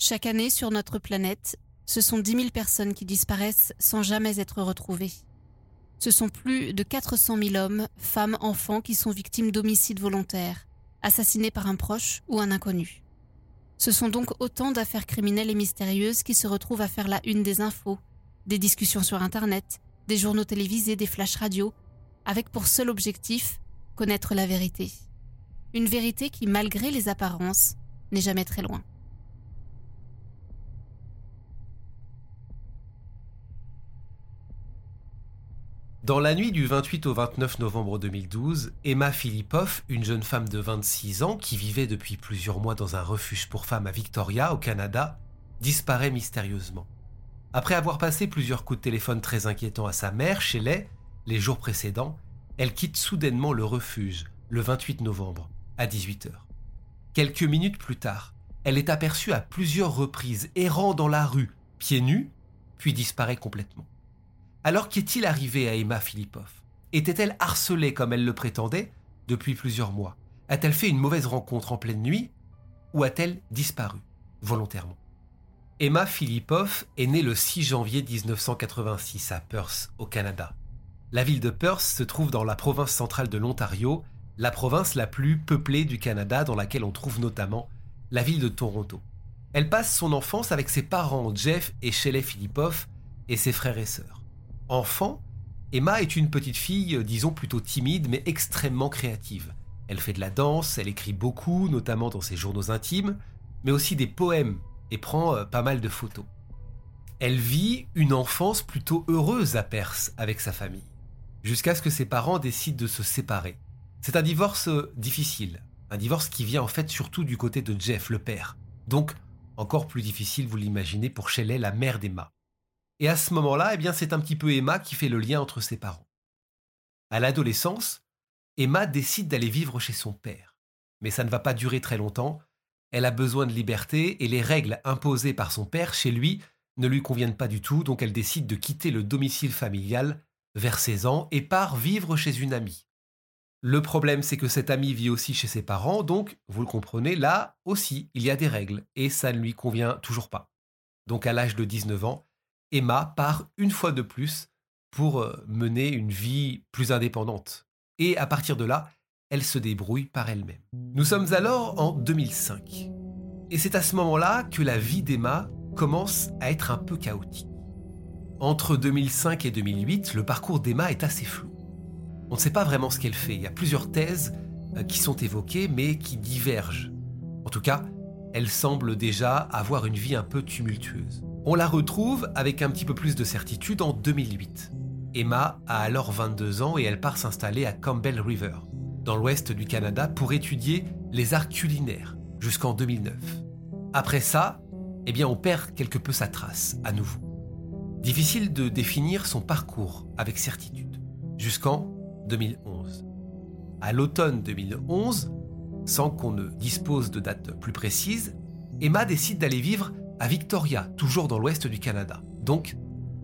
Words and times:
Chaque 0.00 0.26
année 0.26 0.48
sur 0.48 0.70
notre 0.70 1.00
planète, 1.00 1.58
ce 1.84 2.00
sont 2.00 2.20
10 2.20 2.30
000 2.30 2.50
personnes 2.50 2.94
qui 2.94 3.04
disparaissent 3.04 3.72
sans 3.80 4.04
jamais 4.04 4.38
être 4.38 4.62
retrouvées. 4.62 5.10
Ce 5.98 6.12
sont 6.12 6.28
plus 6.28 6.72
de 6.72 6.84
400 6.84 7.36
000 7.36 7.56
hommes, 7.56 7.88
femmes, 7.96 8.38
enfants 8.40 8.80
qui 8.80 8.94
sont 8.94 9.10
victimes 9.10 9.50
d'homicides 9.50 9.98
volontaires, 9.98 10.68
assassinés 11.02 11.50
par 11.50 11.66
un 11.66 11.74
proche 11.74 12.22
ou 12.28 12.38
un 12.38 12.52
inconnu. 12.52 13.02
Ce 13.76 13.90
sont 13.90 14.08
donc 14.08 14.30
autant 14.38 14.70
d'affaires 14.70 15.04
criminelles 15.04 15.50
et 15.50 15.56
mystérieuses 15.56 16.22
qui 16.22 16.34
se 16.34 16.46
retrouvent 16.46 16.80
à 16.80 16.88
faire 16.88 17.08
la 17.08 17.20
une 17.24 17.42
des 17.42 17.60
infos, 17.60 17.98
des 18.46 18.60
discussions 18.60 19.02
sur 19.02 19.20
Internet, 19.20 19.80
des 20.06 20.16
journaux 20.16 20.44
télévisés, 20.44 20.94
des 20.94 21.06
flashs 21.06 21.34
radio, 21.34 21.74
avec 22.24 22.50
pour 22.50 22.68
seul 22.68 22.88
objectif 22.88 23.58
connaître 23.96 24.36
la 24.36 24.46
vérité. 24.46 24.92
Une 25.74 25.86
vérité 25.86 26.30
qui, 26.30 26.46
malgré 26.46 26.92
les 26.92 27.08
apparences, 27.08 27.74
n'est 28.12 28.20
jamais 28.20 28.44
très 28.44 28.62
loin. 28.62 28.84
Dans 36.08 36.20
la 36.20 36.34
nuit 36.34 36.52
du 36.52 36.64
28 36.64 37.04
au 37.04 37.12
29 37.12 37.58
novembre 37.58 37.98
2012, 37.98 38.72
Emma 38.82 39.12
Filipov, 39.12 39.82
une 39.90 40.06
jeune 40.06 40.22
femme 40.22 40.48
de 40.48 40.58
26 40.58 41.22
ans 41.22 41.36
qui 41.36 41.58
vivait 41.58 41.86
depuis 41.86 42.16
plusieurs 42.16 42.60
mois 42.60 42.74
dans 42.74 42.96
un 42.96 43.02
refuge 43.02 43.50
pour 43.50 43.66
femmes 43.66 43.86
à 43.86 43.90
Victoria, 43.90 44.54
au 44.54 44.56
Canada, 44.56 45.18
disparaît 45.60 46.10
mystérieusement. 46.10 46.86
Après 47.52 47.74
avoir 47.74 47.98
passé 47.98 48.26
plusieurs 48.26 48.64
coups 48.64 48.78
de 48.78 48.84
téléphone 48.84 49.20
très 49.20 49.46
inquiétants 49.46 49.84
à 49.84 49.92
sa 49.92 50.10
mère, 50.10 50.40
Shelley, 50.40 50.88
les 51.26 51.38
jours 51.38 51.58
précédents, 51.58 52.18
elle 52.56 52.72
quitte 52.72 52.96
soudainement 52.96 53.52
le 53.52 53.66
refuge, 53.66 54.24
le 54.48 54.62
28 54.62 55.02
novembre, 55.02 55.50
à 55.76 55.86
18h. 55.86 56.30
Quelques 57.12 57.42
minutes 57.42 57.76
plus 57.76 57.96
tard, 57.96 58.32
elle 58.64 58.78
est 58.78 58.88
aperçue 58.88 59.34
à 59.34 59.42
plusieurs 59.42 59.94
reprises 59.94 60.48
errant 60.56 60.94
dans 60.94 61.08
la 61.08 61.26
rue, 61.26 61.54
pieds 61.78 62.00
nus, 62.00 62.30
puis 62.78 62.94
disparaît 62.94 63.36
complètement. 63.36 63.84
Alors 64.68 64.90
qu'est-il 64.90 65.24
arrivé 65.24 65.66
à 65.66 65.74
Emma 65.74 65.98
Filipov? 65.98 66.50
Était-elle 66.92 67.38
harcelée 67.38 67.94
comme 67.94 68.12
elle 68.12 68.26
le 68.26 68.34
prétendait 68.34 68.92
depuis 69.26 69.54
plusieurs 69.54 69.92
mois? 69.92 70.14
A-t-elle 70.50 70.74
fait 70.74 70.90
une 70.90 70.98
mauvaise 70.98 71.24
rencontre 71.24 71.72
en 71.72 71.78
pleine 71.78 72.02
nuit? 72.02 72.30
Ou 72.92 73.02
a-t-elle 73.02 73.40
disparu 73.50 73.96
volontairement? 74.42 74.98
Emma 75.80 76.04
Filipov 76.04 76.84
est 76.98 77.06
née 77.06 77.22
le 77.22 77.34
6 77.34 77.62
janvier 77.62 78.02
1986 78.02 79.32
à 79.32 79.40
Perth, 79.40 79.90
au 79.96 80.04
Canada. 80.04 80.54
La 81.12 81.24
ville 81.24 81.40
de 81.40 81.48
Perth 81.48 81.80
se 81.80 82.02
trouve 82.02 82.30
dans 82.30 82.44
la 82.44 82.54
province 82.54 82.90
centrale 82.90 83.30
de 83.30 83.38
l'Ontario, 83.38 84.04
la 84.36 84.50
province 84.50 84.96
la 84.96 85.06
plus 85.06 85.38
peuplée 85.38 85.86
du 85.86 85.98
Canada 85.98 86.44
dans 86.44 86.54
laquelle 86.54 86.84
on 86.84 86.92
trouve 86.92 87.20
notamment 87.20 87.70
la 88.10 88.22
ville 88.22 88.40
de 88.40 88.48
Toronto. 88.48 89.00
Elle 89.54 89.70
passe 89.70 89.96
son 89.96 90.12
enfance 90.12 90.52
avec 90.52 90.68
ses 90.68 90.82
parents 90.82 91.34
Jeff 91.34 91.72
et 91.80 91.90
Shelley 91.90 92.20
Filipov 92.20 92.86
et 93.30 93.38
ses 93.38 93.52
frères 93.52 93.78
et 93.78 93.86
sœurs. 93.86 94.17
Enfant, 94.68 95.22
Emma 95.72 96.02
est 96.02 96.16
une 96.16 96.28
petite 96.28 96.56
fille, 96.56 96.96
euh, 96.96 97.02
disons 97.02 97.30
plutôt 97.30 97.60
timide, 97.60 98.08
mais 98.08 98.22
extrêmement 98.26 98.90
créative. 98.90 99.54
Elle 99.86 100.00
fait 100.00 100.12
de 100.12 100.20
la 100.20 100.28
danse, 100.28 100.76
elle 100.76 100.88
écrit 100.88 101.14
beaucoup, 101.14 101.68
notamment 101.68 102.10
dans 102.10 102.20
ses 102.20 102.36
journaux 102.36 102.70
intimes, 102.70 103.16
mais 103.64 103.72
aussi 103.72 103.96
des 103.96 104.06
poèmes, 104.06 104.58
et 104.90 104.98
prend 104.98 105.34
euh, 105.34 105.44
pas 105.44 105.62
mal 105.62 105.80
de 105.80 105.88
photos. 105.88 106.26
Elle 107.18 107.36
vit 107.36 107.86
une 107.94 108.12
enfance 108.12 108.62
plutôt 108.62 109.04
heureuse 109.08 109.56
à 109.56 109.62
Perse 109.62 110.12
avec 110.18 110.40
sa 110.40 110.52
famille, 110.52 110.84
jusqu'à 111.42 111.74
ce 111.74 111.82
que 111.82 111.90
ses 111.90 112.06
parents 112.06 112.38
décident 112.38 112.76
de 112.76 112.86
se 112.86 113.02
séparer. 113.02 113.58
C'est 114.02 114.16
un 114.16 114.22
divorce 114.22 114.68
euh, 114.68 114.92
difficile, 114.96 115.62
un 115.90 115.96
divorce 115.96 116.28
qui 116.28 116.44
vient 116.44 116.62
en 116.62 116.68
fait 116.68 116.90
surtout 116.90 117.24
du 117.24 117.38
côté 117.38 117.62
de 117.62 117.78
Jeff, 117.80 118.10
le 118.10 118.18
père. 118.18 118.58
Donc, 118.86 119.14
encore 119.56 119.86
plus 119.86 120.02
difficile, 120.02 120.46
vous 120.46 120.58
l'imaginez, 120.58 121.08
pour 121.08 121.30
Shelley, 121.30 121.58
la 121.58 121.72
mère 121.72 121.98
d'Emma. 121.98 122.30
Et 123.00 123.08
à 123.08 123.16
ce 123.16 123.32
moment-là, 123.34 123.74
eh 123.74 123.76
bien, 123.76 123.92
c'est 123.92 124.12
un 124.12 124.20
petit 124.20 124.36
peu 124.36 124.52
Emma 124.52 124.78
qui 124.78 124.94
fait 124.94 125.08
le 125.08 125.18
lien 125.18 125.40
entre 125.40 125.60
ses 125.60 125.76
parents. 125.76 126.08
À 127.10 127.20
l'adolescence, 127.20 128.02
Emma 128.56 128.86
décide 128.86 129.28
d'aller 129.28 129.48
vivre 129.48 129.78
chez 129.78 129.92
son 129.92 130.12
père. 130.12 130.56
Mais 131.00 131.10
ça 131.10 131.24
ne 131.24 131.30
va 131.30 131.38
pas 131.38 131.54
durer 131.54 131.80
très 131.80 131.96
longtemps. 131.96 132.40
Elle 132.90 133.04
a 133.04 133.10
besoin 133.10 133.46
de 133.46 133.52
liberté 133.52 134.22
et 134.24 134.28
les 134.28 134.42
règles 134.42 134.80
imposées 134.84 135.34
par 135.34 135.52
son 135.52 135.64
père 135.64 135.94
chez 135.94 136.10
lui 136.10 136.42
ne 136.76 136.86
lui 136.86 137.02
conviennent 137.02 137.36
pas 137.36 137.48
du 137.48 137.60
tout, 137.60 137.82
donc 137.82 138.02
elle 138.02 138.12
décide 138.12 138.46
de 138.46 138.54
quitter 138.54 138.90
le 138.90 139.02
domicile 139.02 139.52
familial 139.52 140.22
vers 140.54 140.78
16 140.78 141.06
ans 141.06 141.28
et 141.30 141.42
part 141.42 141.76
vivre 141.76 142.16
chez 142.16 142.38
une 142.38 142.54
amie. 142.54 142.86
Le 143.60 143.82
problème, 143.82 144.22
c'est 144.22 144.36
que 144.36 144.46
cette 144.46 144.70
amie 144.70 144.94
vit 144.94 145.10
aussi 145.10 145.34
chez 145.34 145.48
ses 145.48 145.62
parents, 145.62 146.04
donc, 146.04 146.38
vous 146.48 146.60
le 146.60 146.68
comprenez, 146.68 147.16
là 147.16 147.58
aussi, 147.64 148.08
il 148.14 148.22
y 148.22 148.30
a 148.30 148.36
des 148.36 148.46
règles, 148.46 148.84
et 148.94 149.10
ça 149.10 149.32
ne 149.32 149.40
lui 149.40 149.52
convient 149.54 149.94
toujours 149.94 150.30
pas. 150.30 150.52
Donc 151.08 151.26
à 151.26 151.32
l'âge 151.32 151.56
de 151.56 151.64
19 151.64 152.04
ans, 152.04 152.27
Emma 152.72 153.14
part 153.16 153.48
une 153.56 153.70
fois 153.70 153.92
de 153.92 154.02
plus 154.02 154.48
pour 154.90 155.20
euh, 155.20 155.44
mener 155.48 155.88
une 155.88 156.10
vie 156.10 156.64
plus 156.72 156.92
indépendante. 156.92 157.66
Et 157.98 158.16
à 158.16 158.26
partir 158.26 158.56
de 158.56 158.64
là, 158.64 158.88
elle 159.30 159.42
se 159.42 159.58
débrouille 159.58 160.06
par 160.06 160.28
elle-même. 160.28 160.62
Nous 160.94 161.04
sommes 161.04 161.32
alors 161.32 161.80
en 161.80 161.92
2005. 161.92 162.90
Et 163.50 163.58
c'est 163.58 163.74
à 163.74 163.82
ce 163.82 163.96
moment-là 163.96 164.44
que 164.44 164.62
la 164.62 164.78
vie 164.78 165.02
d'Emma 165.02 165.50
commence 165.76 166.30
à 166.40 166.50
être 166.50 166.70
un 166.70 166.78
peu 166.78 166.96
chaotique. 166.96 167.48
Entre 168.40 168.76
2005 168.76 169.46
et 169.46 169.50
2008, 169.50 170.14
le 170.14 170.24
parcours 170.24 170.60
d'Emma 170.60 170.90
est 170.90 171.04
assez 171.04 171.24
flou. 171.24 171.50
On 172.30 172.34
ne 172.34 172.40
sait 172.40 172.52
pas 172.52 172.64
vraiment 172.64 172.90
ce 172.90 172.98
qu'elle 172.98 173.14
fait. 173.14 173.34
Il 173.34 173.40
y 173.40 173.46
a 173.46 173.50
plusieurs 173.50 173.90
thèses 173.90 174.34
euh, 174.76 174.82
qui 174.82 174.98
sont 174.98 175.16
évoquées, 175.16 175.68
mais 175.68 175.98
qui 175.98 176.18
divergent. 176.18 176.90
En 177.44 177.50
tout 177.50 177.62
cas, 177.62 177.82
elle 178.34 178.48
semble 178.48 178.96
déjà 178.96 179.36
avoir 179.36 179.86
une 179.86 179.94
vie 179.94 180.14
un 180.14 180.22
peu 180.22 180.42
tumultueuse. 180.42 181.24
On 181.50 181.54
la 181.54 181.66
retrouve 181.66 182.30
avec 182.34 182.60
un 182.60 182.68
petit 182.68 182.84
peu 182.84 182.94
plus 182.94 183.14
de 183.14 183.24
certitude 183.24 183.80
en 183.80 183.94
2008. 183.94 184.70
Emma 185.14 185.62
a 185.66 185.78
alors 185.78 186.12
22 186.12 186.60
ans 186.60 186.76
et 186.76 186.82
elle 186.82 187.00
part 187.00 187.16
s'installer 187.16 187.64
à 187.64 187.72
Campbell 187.72 188.20
River, 188.20 188.56
dans 189.02 189.16
l'ouest 189.16 189.52
du 189.52 189.64
Canada, 189.64 190.08
pour 190.08 190.34
étudier 190.34 190.84
les 191.10 191.32
arts 191.32 191.48
culinaires 191.48 192.18
jusqu'en 192.38 192.74
2009. 192.74 193.14
Après 193.94 194.20
ça, 194.20 194.60
eh 195.06 195.12
bien 195.12 195.26
on 195.26 195.36
perd 195.36 195.72
quelque 195.72 195.96
peu 195.96 196.12
sa 196.12 196.28
trace 196.28 196.76
à 196.84 196.92
nouveau. 196.92 197.18
Difficile 198.02 198.52
de 198.52 198.68
définir 198.68 199.24
son 199.24 199.40
parcours 199.40 200.06
avec 200.18 200.36
certitude, 200.36 201.00
jusqu'en 201.38 201.90
2011. 202.28 203.06
À 203.80 203.94
l'automne 203.94 204.42
2011, 204.42 205.32
sans 205.86 206.10
qu'on 206.10 206.32
ne 206.32 206.48
dispose 206.48 207.10
de 207.10 207.20
dates 207.20 207.58
plus 207.58 207.72
précises, 207.72 208.36
Emma 208.82 209.06
décide 209.06 209.38
d'aller 209.38 209.62
vivre 209.62 209.92
à 210.20 210.28
Victoria, 210.28 210.88
toujours 210.96 211.28
dans 211.28 211.38
l'ouest 211.38 211.66
du 211.66 211.78
Canada, 211.78 212.22
donc 212.42 212.76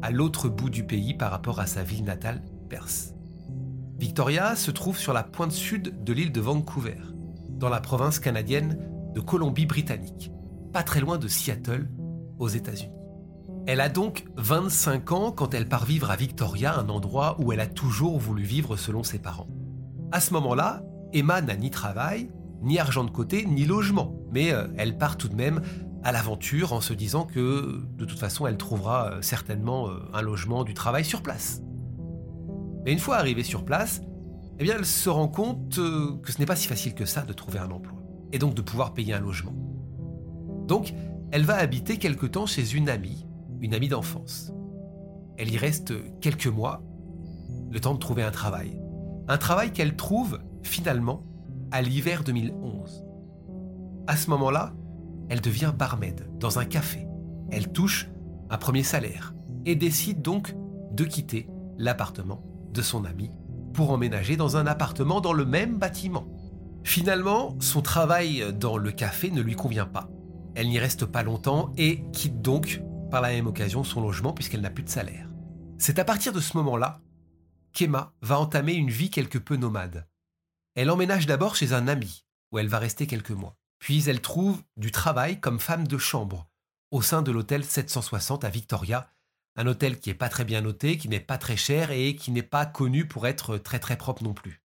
à 0.03 0.10
l'autre 0.10 0.49
bout 0.49 0.71
du 0.71 0.84
pays 0.84 1.15
par 1.15 1.31
rapport 1.31 1.60
à 1.60 1.66
sa 1.66 1.82
ville 1.82 2.05
natale, 2.05 2.43
Perth. 2.69 3.15
Victoria 3.99 4.55
se 4.55 4.71
trouve 4.71 4.99
sur 4.99 5.12
la 5.12 5.22
pointe 5.22 5.53
sud 5.53 6.05
de 6.05 6.12
l'île 6.12 6.32
de 6.32 6.41
Vancouver, 6.41 6.99
dans 7.49 7.69
la 7.69 7.81
province 7.81 8.19
canadienne 8.19 8.78
de 9.15 9.21
Colombie-Britannique, 9.21 10.31
pas 10.72 10.82
très 10.82 11.00
loin 11.00 11.19
de 11.19 11.28
Seattle, 11.28 11.88
aux 12.38 12.49
États-Unis. 12.49 12.93
Elle 13.66 13.81
a 13.81 13.88
donc 13.88 14.25
25 14.37 15.12
ans 15.12 15.32
quand 15.32 15.55
elle 15.55 15.69
part 15.69 15.87
vivre 15.87 16.11
à 16.11 16.16
Victoria, 16.16 16.76
un 16.78 16.88
endroit 16.88 17.37
où 17.41 17.53
elle 17.53 17.61
a 17.61 17.66
toujours 17.66 18.19
voulu 18.19 18.43
vivre 18.43 18.76
selon 18.76 19.03
ses 19.03 19.19
parents. 19.19 19.49
À 20.12 20.21
ce 20.21 20.32
moment-là, 20.34 20.82
Emma 21.12 21.41
n'a 21.41 21.56
ni 21.56 21.71
travail, 21.71 22.28
ni 22.61 22.78
argent 22.78 23.05
de 23.05 23.11
côté, 23.11 23.47
ni 23.47 23.65
logement, 23.65 24.15
mais 24.32 24.53
euh, 24.53 24.66
elle 24.76 24.99
part 24.99 25.16
tout 25.16 25.28
de 25.28 25.34
même 25.34 25.62
à 26.05 26.13
l'aventure 26.13 26.75
en 26.75 26.83
se 26.83 26.93
disant 26.93 27.25
que 27.25 27.83
de 27.97 28.05
toute 28.05 28.19
façon 28.19 28.47
elle 28.47 28.59
trouvera 28.59 29.11
euh, 29.11 29.23
certainement 29.23 29.89
euh, 29.89 29.99
un 30.13 30.21
logement, 30.21 30.63
du 30.63 30.75
travail 30.75 31.05
sur 31.05 31.23
place. 31.23 31.63
Mais 32.85 32.93
une 32.93 32.99
fois 32.99 33.17
arrivée 33.17 33.43
sur 33.43 33.65
place, 33.65 34.03
eh 34.59 34.65
bien 34.65 34.77
elle 34.79 34.85
se 34.85 35.09
rend 35.09 35.29
compte 35.29 35.79
euh, 35.79 36.17
que 36.23 36.31
ce 36.31 36.39
n'est 36.39 36.47
pas 36.47 36.57
si 36.57 36.69
facile 36.69 36.95
que 36.95 37.07
ça 37.07 37.23
de 37.23 37.33
trouver 37.33 37.59
un 37.59 37.71
emploi 37.71 37.99
et 38.33 38.39
donc 38.39 38.55
de 38.55 38.61
pouvoir 38.61 38.93
payer 38.93 39.15
un 39.15 39.21
logement. 39.21 39.55
Donc 40.69 40.93
elle 41.33 41.45
va 41.45 41.57
habiter 41.57 41.97
quelque 41.97 42.27
temps 42.27 42.47
chez 42.47 42.75
une 42.75 42.91
amie, 42.91 43.27
une 43.61 43.75
amie 43.75 43.89
d'enfance. 43.89 44.53
Elle 45.39 45.50
y 45.50 45.57
reste 45.57 45.95
quelques 46.21 46.47
mois, 46.47 46.83
le 47.71 47.81
temps 47.81 47.95
de 47.95 47.99
trouver 47.99 48.23
un 48.23 48.31
travail. 48.31 48.79
Un 49.27 49.39
travail 49.39 49.73
qu'elle 49.73 49.97
trouve 49.97 50.39
finalement 50.62 51.25
à 51.71 51.81
l'hiver 51.81 52.25
2011. 52.25 53.07
À 54.07 54.17
ce 54.17 54.29
moment-là, 54.31 54.75
elle 55.29 55.41
devient 55.41 55.73
barmaid 55.76 56.29
dans 56.38 56.59
un 56.59 56.65
café. 56.65 57.06
Elle 57.50 57.73
touche 57.73 58.11
un 58.50 58.59
premier 58.59 58.82
salaire 58.82 59.35
et 59.65 59.76
décide 59.76 60.23
donc 60.23 60.55
de 60.93 61.05
quitter 61.05 61.49
l'appartement 61.79 62.44
de 62.73 62.82
son 62.82 63.05
ami 63.05 63.31
pour 63.73 63.91
emménager 63.91 64.37
dans 64.37 64.56
un 64.56 64.67
appartement 64.67 65.21
dans 65.21 65.32
le 65.32 65.44
même 65.44 65.79
bâtiment. 65.79 66.26
Finalement, 66.85 67.56
son 67.61 67.82
travail 67.82 68.44
dans 68.55 68.76
le 68.76 68.93
café 68.93 69.31
ne 69.31 69.41
lui 69.41 69.55
convient 69.55 69.87
pas. 69.87 70.11
Elle 70.55 70.69
n'y 70.69 70.79
reste 70.79 71.06
pas 71.06 71.23
longtemps 71.23 71.73
et 71.76 72.05
quitte 72.12 72.43
donc 72.43 72.82
par 73.11 73.21
la 73.21 73.31
même 73.31 73.47
occasion 73.47 73.82
son 73.85 74.00
logement 74.00 74.32
puisqu'elle 74.32 74.61
n'a 74.61 74.71
plus 74.71 74.85
de 74.85 74.88
salaire. 74.88 75.29
C'est 75.79 75.99
à 75.99 76.05
partir 76.05 76.32
de 76.32 76.41
ce 76.41 76.56
moment-là 76.56 77.00
qu'Emma 77.73 78.12
va 78.23 78.38
entamer 78.38 78.75
une 78.75 78.91
vie 78.91 79.11
quelque 79.11 79.38
peu 79.38 79.56
nomade. 79.56 80.06
Elle 80.75 80.91
emménage 80.91 81.26
d'abord 81.26 81.56
chez 81.56 81.73
un 81.73 81.88
ami 81.88 82.25
où 82.53 82.59
elle 82.59 82.69
va 82.69 82.79
rester 82.79 83.06
quelques 83.06 83.31
mois. 83.31 83.56
Puis 83.85 84.09
elle 84.09 84.23
trouve 84.23 84.63
du 84.79 84.91
travail 84.91 85.41
comme 85.41 85.61
femme 85.61 85.87
de 85.87 85.99
chambre 85.99 86.49
au 86.91 87.03
sein 87.03 87.21
de 87.21 87.31
l'hôtel 87.31 87.63
760 87.63 88.43
à 88.43 88.49
Victoria, 88.49 89.13
un 89.57 89.67
hôtel 89.67 90.01
qui 90.01 90.09
n'est 90.09 90.15
pas 90.15 90.31
très 90.31 90.47
bien 90.47 90.63
noté, 90.63 90.97
qui 90.97 91.11
n'est 91.11 91.21
pas 91.21 91.37
très 91.37 91.59
cher 91.59 91.91
et 91.91 92.17
qui 92.17 92.31
n'est 92.31 92.43
pas 92.43 92.65
connu 92.65 93.07
pour 93.07 93.27
être 93.27 93.59
très 93.59 93.79
très 93.79 93.99
propre 93.99 94.25
non 94.25 94.33
plus. 94.33 94.63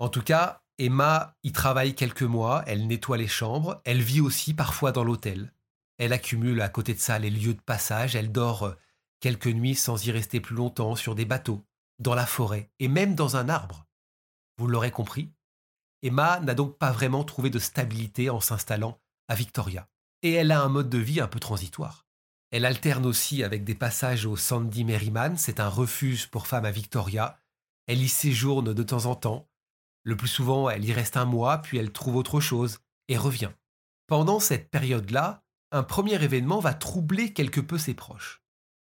En 0.00 0.08
tout 0.08 0.22
cas, 0.22 0.64
Emma 0.76 1.36
y 1.44 1.52
travaille 1.52 1.94
quelques 1.94 2.24
mois, 2.24 2.64
elle 2.66 2.88
nettoie 2.88 3.16
les 3.16 3.28
chambres, 3.28 3.80
elle 3.84 4.02
vit 4.02 4.20
aussi 4.20 4.54
parfois 4.54 4.90
dans 4.90 5.04
l'hôtel. 5.04 5.52
Elle 5.96 6.12
accumule 6.12 6.60
à 6.60 6.68
côté 6.68 6.94
de 6.94 6.98
ça 6.98 7.20
les 7.20 7.30
lieux 7.30 7.54
de 7.54 7.60
passage, 7.60 8.16
elle 8.16 8.32
dort 8.32 8.64
euh, 8.64 8.74
quelques 9.20 9.46
nuits 9.46 9.76
sans 9.76 10.04
y 10.04 10.10
rester 10.10 10.40
plus 10.40 10.56
longtemps 10.56 10.96
sur 10.96 11.14
des 11.14 11.26
bateaux, 11.26 11.64
dans 12.00 12.16
la 12.16 12.26
forêt 12.26 12.72
et 12.80 12.88
même 12.88 13.14
dans 13.14 13.36
un 13.36 13.48
arbre. 13.48 13.86
Vous 14.56 14.66
l'aurez 14.66 14.90
compris, 14.90 15.30
Emma 16.02 16.40
n'a 16.40 16.54
donc 16.54 16.78
pas 16.78 16.92
vraiment 16.92 17.24
trouvé 17.24 17.50
de 17.50 17.58
stabilité 17.58 18.30
en 18.30 18.40
s'installant 18.40 19.00
à 19.28 19.34
Victoria. 19.34 19.88
Et 20.22 20.32
elle 20.32 20.52
a 20.52 20.62
un 20.62 20.68
mode 20.68 20.88
de 20.88 20.98
vie 20.98 21.20
un 21.20 21.28
peu 21.28 21.40
transitoire. 21.40 22.06
Elle 22.50 22.64
alterne 22.64 23.04
aussi 23.04 23.42
avec 23.42 23.64
des 23.64 23.74
passages 23.74 24.24
au 24.24 24.36
Sandy 24.36 24.84
Merriman, 24.84 25.36
c'est 25.36 25.60
un 25.60 25.68
refuge 25.68 26.28
pour 26.28 26.46
femmes 26.46 26.64
à 26.64 26.70
Victoria. 26.70 27.38
Elle 27.86 28.02
y 28.02 28.08
séjourne 28.08 28.72
de 28.72 28.82
temps 28.82 29.06
en 29.06 29.14
temps. 29.14 29.48
Le 30.02 30.16
plus 30.16 30.28
souvent, 30.28 30.70
elle 30.70 30.84
y 30.84 30.92
reste 30.92 31.16
un 31.16 31.26
mois, 31.26 31.58
puis 31.58 31.78
elle 31.78 31.92
trouve 31.92 32.16
autre 32.16 32.40
chose 32.40 32.78
et 33.08 33.18
revient. 33.18 33.50
Pendant 34.06 34.40
cette 34.40 34.70
période-là, 34.70 35.44
un 35.70 35.82
premier 35.82 36.22
événement 36.22 36.60
va 36.60 36.72
troubler 36.72 37.34
quelque 37.34 37.60
peu 37.60 37.76
ses 37.76 37.94
proches. 37.94 38.42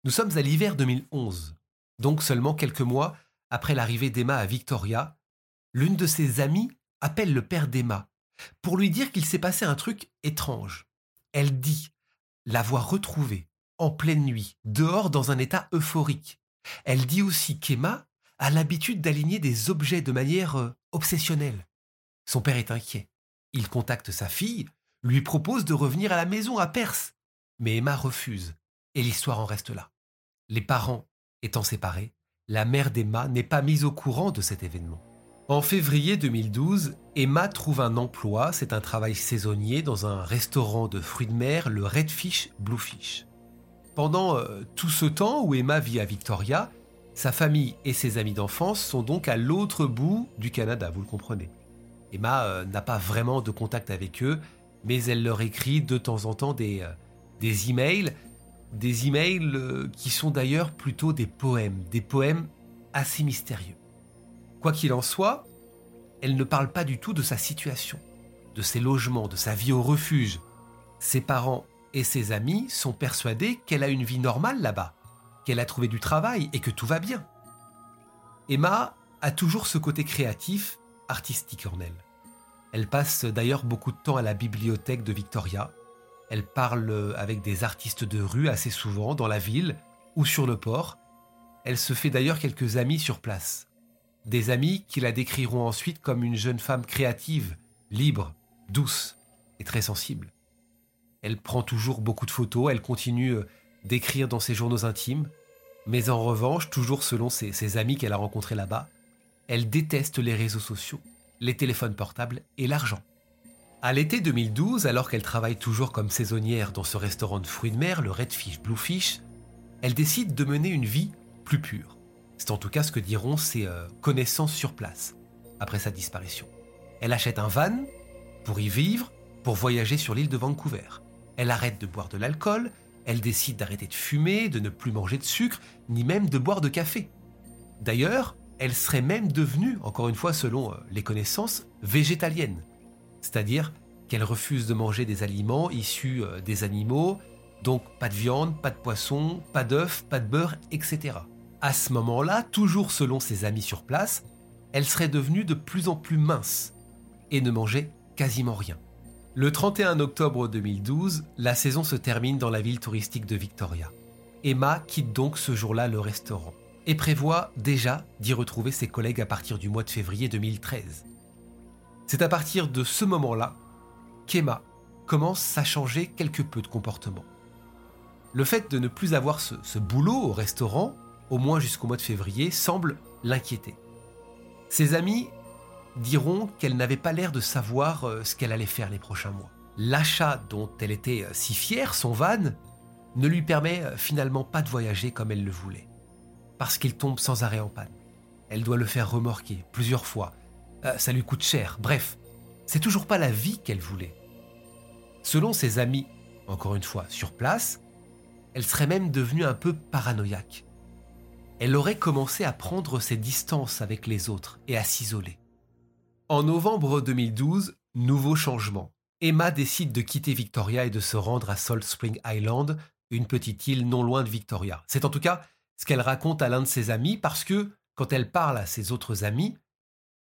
Nous 0.03 0.11
sommes 0.11 0.37
à 0.37 0.43
l'hiver 0.43 0.75
2011, 0.75 1.57
donc 2.01 2.23
seulement 2.23 2.55
quelques 2.55 2.81
mois 2.81 3.17
après 3.51 3.75
l'arrivée 3.75 4.11
d'Emma 4.11 4.37
à 4.37 4.47
Victoria. 4.47 5.17
L'une 5.73 5.97
de 5.97 6.07
ses 6.07 6.41
amies 6.41 6.73
appelle 7.05 7.35
le 7.35 7.47
père 7.47 7.69
d'Emma 7.69 8.09
pour 8.63 8.79
lui 8.79 8.89
dire 8.89 9.13
qu'il 9.13 9.27
s'est 9.27 9.39
passé 9.39 9.67
un 9.67 9.75
truc 9.75 10.11
étrange. 10.23 10.87
Elle 11.33 11.61
dit 11.61 11.91
l'avoir 12.47 12.89
retrouvée 12.89 13.47
en 13.77 13.91
pleine 13.91 14.25
nuit, 14.25 14.57
dehors 14.65 15.11
dans 15.11 15.31
un 15.31 15.39
état 15.39 15.69
euphorique. 15.75 16.41
Elle 16.85 17.05
dit 17.05 17.21
aussi 17.21 17.61
qu'Emma 17.61 18.07
a 18.39 18.51
l'habitude 18.51 19.03
d'aligner 19.03 19.39
des 19.39 19.69
objets 19.69 20.01
de 20.01 20.13
manière 20.13 20.57
euh, 20.57 20.75
obsessionnelle. 20.93 21.69
Son 22.25 22.41
père 22.41 22.57
est 22.57 22.71
inquiet. 22.71 23.11
Il 23.53 23.69
contacte 23.69 24.11
sa 24.11 24.29
fille, 24.29 24.67
lui 25.03 25.21
propose 25.21 25.67
de 25.67 25.75
revenir 25.75 26.11
à 26.11 26.17
la 26.17 26.25
maison 26.25 26.57
à 26.57 26.67
Perse. 26.67 27.15
Mais 27.59 27.77
Emma 27.77 27.97
refuse, 27.97 28.55
et 28.95 29.03
l'histoire 29.03 29.41
en 29.41 29.45
reste 29.45 29.71
là. 29.71 29.93
Les 30.49 30.63
parents 30.63 31.07
étant 31.43 31.63
séparés, 31.63 32.15
la 32.49 32.65
mère 32.65 32.91
d'Emma 32.91 33.29
n'est 33.29 33.43
pas 33.43 33.61
mise 33.61 33.85
au 33.85 33.93
courant 33.93 34.31
de 34.31 34.41
cet 34.41 34.63
événement. 34.63 35.14
En 35.47 35.61
février 35.61 36.17
2012, 36.17 36.95
Emma 37.17 37.49
trouve 37.49 37.83
un 37.83 37.99
emploi, 37.99 38.51
c'est 38.55 38.73
un 38.73 38.81
travail 38.81 39.15
saisonnier 39.15 39.83
dans 39.83 40.07
un 40.07 40.23
restaurant 40.23 40.89
de 40.89 41.03
fruits 41.03 41.27
de 41.27 41.35
mer, 41.35 41.69
le 41.69 41.85
Redfish 41.85 42.49
Bluefish. 42.61 43.27
Pendant 43.95 44.39
euh, 44.39 44.63
tout 44.75 44.89
ce 44.89 45.05
temps 45.05 45.45
où 45.45 45.55
Emma 45.55 45.81
vit 45.81 46.01
à 46.01 46.07
Victoria, 46.07 46.71
sa 47.13 47.31
famille 47.31 47.75
et 47.85 47.93
ses 47.93 48.17
amis 48.17 48.33
d'enfance 48.33 48.81
sont 48.83 49.03
donc 49.03 49.29
à 49.29 49.37
l'autre 49.37 49.85
bout 49.85 50.31
du 50.39 50.51
Canada, 50.51 50.91
vous 50.91 51.03
le 51.03 51.07
comprenez. 51.07 51.51
Emma 52.15 52.45
euh, 52.45 52.65
n'a 52.65 52.81
pas 52.81 52.97
vraiment 52.97 53.43
de 53.43 53.51
contact 53.51 53.91
avec 53.91 54.23
eux, 54.23 54.41
mais 54.83 55.05
elle 55.05 55.23
leur 55.23 55.43
écrit 55.43 55.83
de 55.83 55.99
temps 55.99 56.25
en 56.25 56.33
temps 56.33 56.55
des, 56.55 56.81
euh, 56.81 56.89
des 57.41 57.69
emails, 57.69 58.15
des 58.73 59.09
emails 59.09 59.91
qui 59.95 60.09
sont 60.09 60.31
d'ailleurs 60.31 60.71
plutôt 60.71 61.13
des 61.13 61.27
poèmes, 61.27 61.85
des 61.91 62.01
poèmes 62.01 62.47
assez 62.95 63.23
mystérieux. 63.25 63.77
Quoi 64.65 64.73
qu'il 64.73 64.95
en 64.95 65.03
soit, 65.03 65.45
elle 66.23 66.37
ne 66.37 66.43
parle 66.43 66.73
pas 66.73 66.85
du 66.85 66.99
tout 66.99 67.13
de 67.13 67.21
sa 67.21 67.37
situation, 67.37 68.01
de 68.55 68.63
ses 68.63 68.81
logements, 68.81 69.29
de 69.29 69.37
sa 69.37 69.55
vie 69.55 69.73
au 69.73 69.83
refuge. 69.83 70.41
Ses 70.99 71.21
parents 71.21 71.67
et 71.93 72.03
ses 72.03 72.33
amis 72.33 72.71
sont 72.71 72.95
persuadés 72.95 73.61
qu'elle 73.67 73.83
a 73.83 73.89
une 73.89 74.05
vie 74.05 74.19
normale 74.19 74.63
là-bas, 74.63 74.95
qu'elle 75.45 75.61
a 75.61 75.67
trouvé 75.67 75.87
du 75.87 76.01
travail 76.01 76.49
et 76.55 76.61
que 76.61 76.71
tout 76.71 76.87
va 76.87 76.99
bien. 76.99 77.27
Emma 78.49 78.95
a 79.21 79.33
toujours 79.33 79.67
ce 79.67 79.77
côté 79.77 80.03
créatif, 80.03 80.79
artistique 81.11 81.67
en 81.67 81.79
elle. 81.79 82.03
Elle 82.73 82.89
passe 82.89 83.27
d'ailleurs 83.27 83.65
beaucoup 83.65 83.93
de 83.93 84.01
temps 84.03 84.17
à 84.17 84.23
la 84.23 84.33
bibliothèque 84.33 85.05
de 85.05 85.13
Victoria. 85.13 85.73
Elle 86.31 86.47
parle 86.47 87.15
avec 87.19 87.43
des 87.43 87.65
artistes 87.65 88.05
de 88.05 88.23
rue 88.23 88.49
assez 88.49 88.71
souvent 88.71 89.15
dans 89.15 89.29
la 89.29 89.39
ville 89.39 89.77
ou 90.17 90.25
sur 90.25 90.47
le 90.47 90.57
port. 90.57 90.97
Elle 91.67 91.77
se 91.77 91.93
fait 91.93 92.09
d'ailleurs 92.09 92.39
quelques 92.39 92.79
amis 92.79 92.99
sur 92.99 93.21
place. 93.21 93.69
Des 94.25 94.51
amis 94.51 94.85
qui 94.89 95.01
la 95.01 95.13
décriront 95.13 95.67
ensuite 95.67 96.01
comme 96.01 96.25
une 96.25 96.37
jeune 96.37 96.59
femme 96.59 96.87
créative, 96.87 97.57
libre, 97.91 98.35
douce 98.71 99.19
et 99.61 99.65
très 99.65 99.83
sensible. 99.83 100.33
Elle 101.23 101.37
prend 101.37 101.63
toujours 101.63 102.01
beaucoup 102.01 102.27
de 102.27 102.31
photos, 102.31 102.71
elle 102.71 102.83
continue 102.83 103.33
euh, 103.33 103.49
d'écrire 103.85 104.29
dans 104.29 104.41
ses 104.41 104.55
journaux 104.55 104.85
intimes, 104.85 105.29
mais 105.87 106.09
en 106.09 106.23
revanche, 106.23 106.71
toujours 106.71 107.03
selon 107.03 107.29
ses, 107.29 107.77
amis 107.77 107.97
qu'elle 107.97 108.13
a 108.13 108.17
rencontrés 108.17 108.55
là-bas, 108.55 108.89
elle 109.49 109.69
déteste 109.69 110.19
les 110.19 110.35
réseaux 110.35 110.61
sociaux, 110.61 111.01
les 111.41 111.57
téléphones 111.57 111.95
portables 111.95 112.41
et 112.57 112.67
l'argent. 112.67 113.01
À 113.83 113.93
l'été 113.93 114.21
2012, 114.21 114.87
alors 114.87 115.11
qu'elle 115.11 115.23
travaille 115.23 115.57
toujours 115.57 115.93
comme 115.93 116.09
saisonnière 116.09 116.73
dans 116.73 116.85
ce 116.85 116.97
restaurant 116.97 117.41
de 117.41 117.47
fruits 117.47 117.71
de 117.71 117.77
mer, 117.77 118.01
le 118.01 118.11
Redfish 118.11 118.61
Bluefish, 118.61 119.21
elle 119.83 119.93
décide 119.93 120.35
de 120.35 120.45
mener 120.45 120.71
une 120.71 120.87
vie 120.87 121.11
plus 121.45 121.61
pure. 121.61 121.94
C'est 122.39 122.51
en 122.51 122.57
tout 122.57 122.69
cas 122.69 122.83
ce 122.83 122.93
que 122.93 123.01
diront 123.01 123.37
ses 123.37 123.67
euh, 123.67 123.87
connaissances 124.01 124.53
sur 124.53 124.73
place, 124.73 125.15
après 125.61 125.79
sa 125.79 125.91
disparition. 125.91 126.47
Elle 127.01 127.13
achète 127.13 127.39
un 127.39 127.49
van 127.49 127.85
pour 128.45 128.61
y 128.61 128.69
vivre, 128.69 129.13
pour 129.43 129.55
voyager 129.55 129.97
sur 129.97 130.15
l'île 130.15 130.29
de 130.29 130.37
Vancouver. 130.37 131.03
Elle 131.37 131.51
arrête 131.51 131.81
de 131.81 131.87
boire 131.87 132.09
de 132.09 132.19
l'alcool, 132.19 132.71
elle 133.05 133.21
décide 133.21 133.57
d'arrêter 133.57 133.87
de 133.87 133.95
fumer, 133.95 134.49
de 134.49 134.61
ne 134.61 134.69
plus 134.69 134.93
manger 134.93 135.19
de 135.19 135.25
sucre, 135.25 135.61
ni 135.89 136.05
même 136.05 136.29
de 136.29 136.39
boire 136.39 136.61
de 136.61 136.69
café. 136.69 137.11
D'ailleurs, 137.81 138.37
elle 138.59 138.75
serait 138.75 139.03
même 139.03 139.31
devenue, 139.31 139.79
encore 139.83 140.09
une 140.09 140.15
fois 140.15 140.33
selon 140.33 140.73
euh, 140.73 140.77
les 140.91 141.03
connaissances, 141.03 141.67
végétalienne. 141.83 142.63
C'est-à-dire 143.21 143.73
qu'elle 144.09 144.25
refuse 144.25 144.67
de 144.67 144.75
manger 144.75 145.05
des 145.05 145.23
aliments 145.23 145.71
issus 145.71 146.23
euh, 146.23 146.41
des 146.41 146.65
animaux, 146.65 147.19
donc 147.63 147.83
pas 147.99 148.09
de 148.09 148.15
viande, 148.15 148.61
pas 148.61 148.71
de 148.71 148.77
poisson, 148.77 149.43
pas 149.53 149.65
d'œufs, 149.65 150.05
pas 150.09 150.21
de 150.21 150.27
beurre, 150.27 150.57
etc. 150.71 151.19
À 151.65 151.73
ce 151.73 151.95
moment-là, 151.95 152.43
toujours 152.43 152.91
selon 152.91 153.21
ses 153.21 153.47
amis 153.47 153.63
sur 153.63 153.85
place, 153.85 154.23
elle 154.75 154.85
serait 154.85 155.09
devenue 155.09 155.45
de 155.45 155.55
plus 155.55 155.89
en 155.89 155.97
plus 155.97 156.19
mince 156.19 156.75
et 157.31 157.41
ne 157.41 157.51
mangeait 157.51 157.91
quasiment 158.17 158.53
rien. 158.53 158.77
Le 159.35 159.51
31 159.51 159.99
octobre 159.99 160.47
2012, 160.47 161.25
la 161.39 161.55
saison 161.55 161.83
se 161.83 161.97
termine 161.97 162.37
dans 162.37 162.51
la 162.51 162.61
ville 162.61 162.81
touristique 162.81 163.25
de 163.25 163.35
Victoria. 163.35 163.91
Emma 164.45 164.81
quitte 164.87 165.15
donc 165.15 165.39
ce 165.39 165.55
jour-là 165.55 165.89
le 165.89 165.99
restaurant 166.01 166.53
et 166.87 166.97
prévoit 166.97 167.51
déjà 167.57 168.05
d'y 168.21 168.35
retrouver 168.35 168.71
ses 168.71 168.89
collègues 168.89 169.23
à 169.23 169.27
partir 169.27 169.57
du 169.57 169.71
mois 169.71 169.85
de 169.85 169.91
février 169.91 170.29
2013. 170.29 171.07
C'est 172.07 172.21
à 172.21 172.29
partir 172.29 172.69
de 172.69 172.85
ce 172.85 173.07
moment-là 173.07 173.57
qu'Emma 174.27 174.61
commence 175.07 175.57
à 175.57 175.65
changer 175.65 176.09
quelque 176.09 176.43
peu 176.43 176.61
de 176.61 176.67
comportement. 176.67 177.25
Le 178.35 178.45
fait 178.45 178.71
de 178.71 178.79
ne 178.79 178.89
plus 178.89 179.15
avoir 179.15 179.41
ce, 179.41 179.55
ce 179.63 179.79
boulot 179.79 180.25
au 180.25 180.33
restaurant 180.35 180.95
au 181.31 181.39
moins 181.39 181.61
jusqu'au 181.61 181.87
mois 181.87 181.97
de 181.97 182.03
février, 182.03 182.51
semble 182.51 182.97
l'inquiéter. 183.23 183.75
Ses 184.69 184.95
amis 184.95 185.29
diront 185.97 186.49
qu'elle 186.59 186.77
n'avait 186.77 186.97
pas 186.97 187.13
l'air 187.13 187.33
de 187.33 187.41
savoir 187.41 188.05
euh, 188.05 188.25
ce 188.25 188.35
qu'elle 188.35 188.53
allait 188.53 188.67
faire 188.67 188.91
les 188.91 188.99
prochains 188.99 189.31
mois. 189.31 189.51
L'achat 189.77 190.43
dont 190.49 190.71
elle 190.81 190.91
était 190.91 191.25
euh, 191.25 191.31
si 191.33 191.55
fière, 191.55 191.95
son 191.95 192.13
van, 192.13 192.53
ne 193.17 193.29
lui 193.29 193.43
permet 193.43 193.83
euh, 193.83 193.97
finalement 193.97 194.45
pas 194.45 194.63
de 194.63 194.69
voyager 194.69 195.13
comme 195.13 195.31
elle 195.31 195.45
le 195.45 195.51
voulait, 195.51 195.89
parce 196.59 196.79
qu'il 196.79 196.97
tombe 196.97 197.21
sans 197.21 197.45
arrêt 197.45 197.61
en 197.61 197.69
panne. 197.69 197.95
Elle 198.49 198.65
doit 198.65 198.77
le 198.77 198.85
faire 198.85 199.11
remorquer 199.11 199.65
plusieurs 199.73 200.07
fois. 200.07 200.33
ça 200.99 201.13
lui 201.13 201.23
coûte 201.25 201.43
cher. 201.43 201.79
Bref, 201.81 202.19
c'est 202.67 202.79
toujours 202.79 203.07
pas 203.07 203.17
la 203.17 203.31
vie 203.31 203.59
qu'elle 203.59 203.81
voulait. 203.81 204.15
Selon 205.23 205.53
ses 205.55 205.79
amis, 205.79 206.07
encore 206.47 206.75
une 206.75 206.83
fois 206.83 207.07
sur 207.09 207.33
place, 207.33 207.81
elle 208.53 208.65
serait 208.65 208.87
même 208.87 209.11
devenue 209.11 209.45
un 209.45 209.55
peu 209.55 209.73
paranoïaque 209.73 210.65
elle 211.65 211.77
aurait 211.77 211.99
commencé 211.99 212.45
à 212.45 212.53
prendre 212.53 213.01
ses 213.01 213.17
distances 213.17 213.81
avec 213.81 214.07
les 214.07 214.29
autres 214.29 214.61
et 214.69 214.77
à 214.77 214.85
s'isoler. 214.85 215.39
En 216.29 216.43
novembre 216.43 217.01
2012, 217.01 217.79
nouveau 217.95 218.35
changement. 218.35 218.93
Emma 219.23 219.51
décide 219.51 219.91
de 219.91 220.03
quitter 220.03 220.35
Victoria 220.35 220.85
et 220.85 220.91
de 220.91 221.01
se 221.01 221.17
rendre 221.17 221.49
à 221.49 221.57
Salt 221.57 221.83
Spring 221.83 222.21
Island, 222.27 222.79
une 223.09 223.27
petite 223.27 223.67
île 223.67 223.89
non 223.89 224.03
loin 224.03 224.23
de 224.23 224.29
Victoria. 224.29 224.85
C'est 224.89 225.07
en 225.07 225.09
tout 225.09 225.21
cas 225.21 225.41
ce 225.79 225.87
qu'elle 225.87 226.03
raconte 226.03 226.43
à 226.43 226.51
l'un 226.51 226.61
de 226.61 226.67
ses 226.67 226.91
amis 226.91 227.17
parce 227.17 227.45
que, 227.45 227.71
quand 227.95 228.13
elle 228.13 228.31
parle 228.31 228.59
à 228.59 228.67
ses 228.67 228.93
autres 228.93 229.25
amis, 229.25 229.57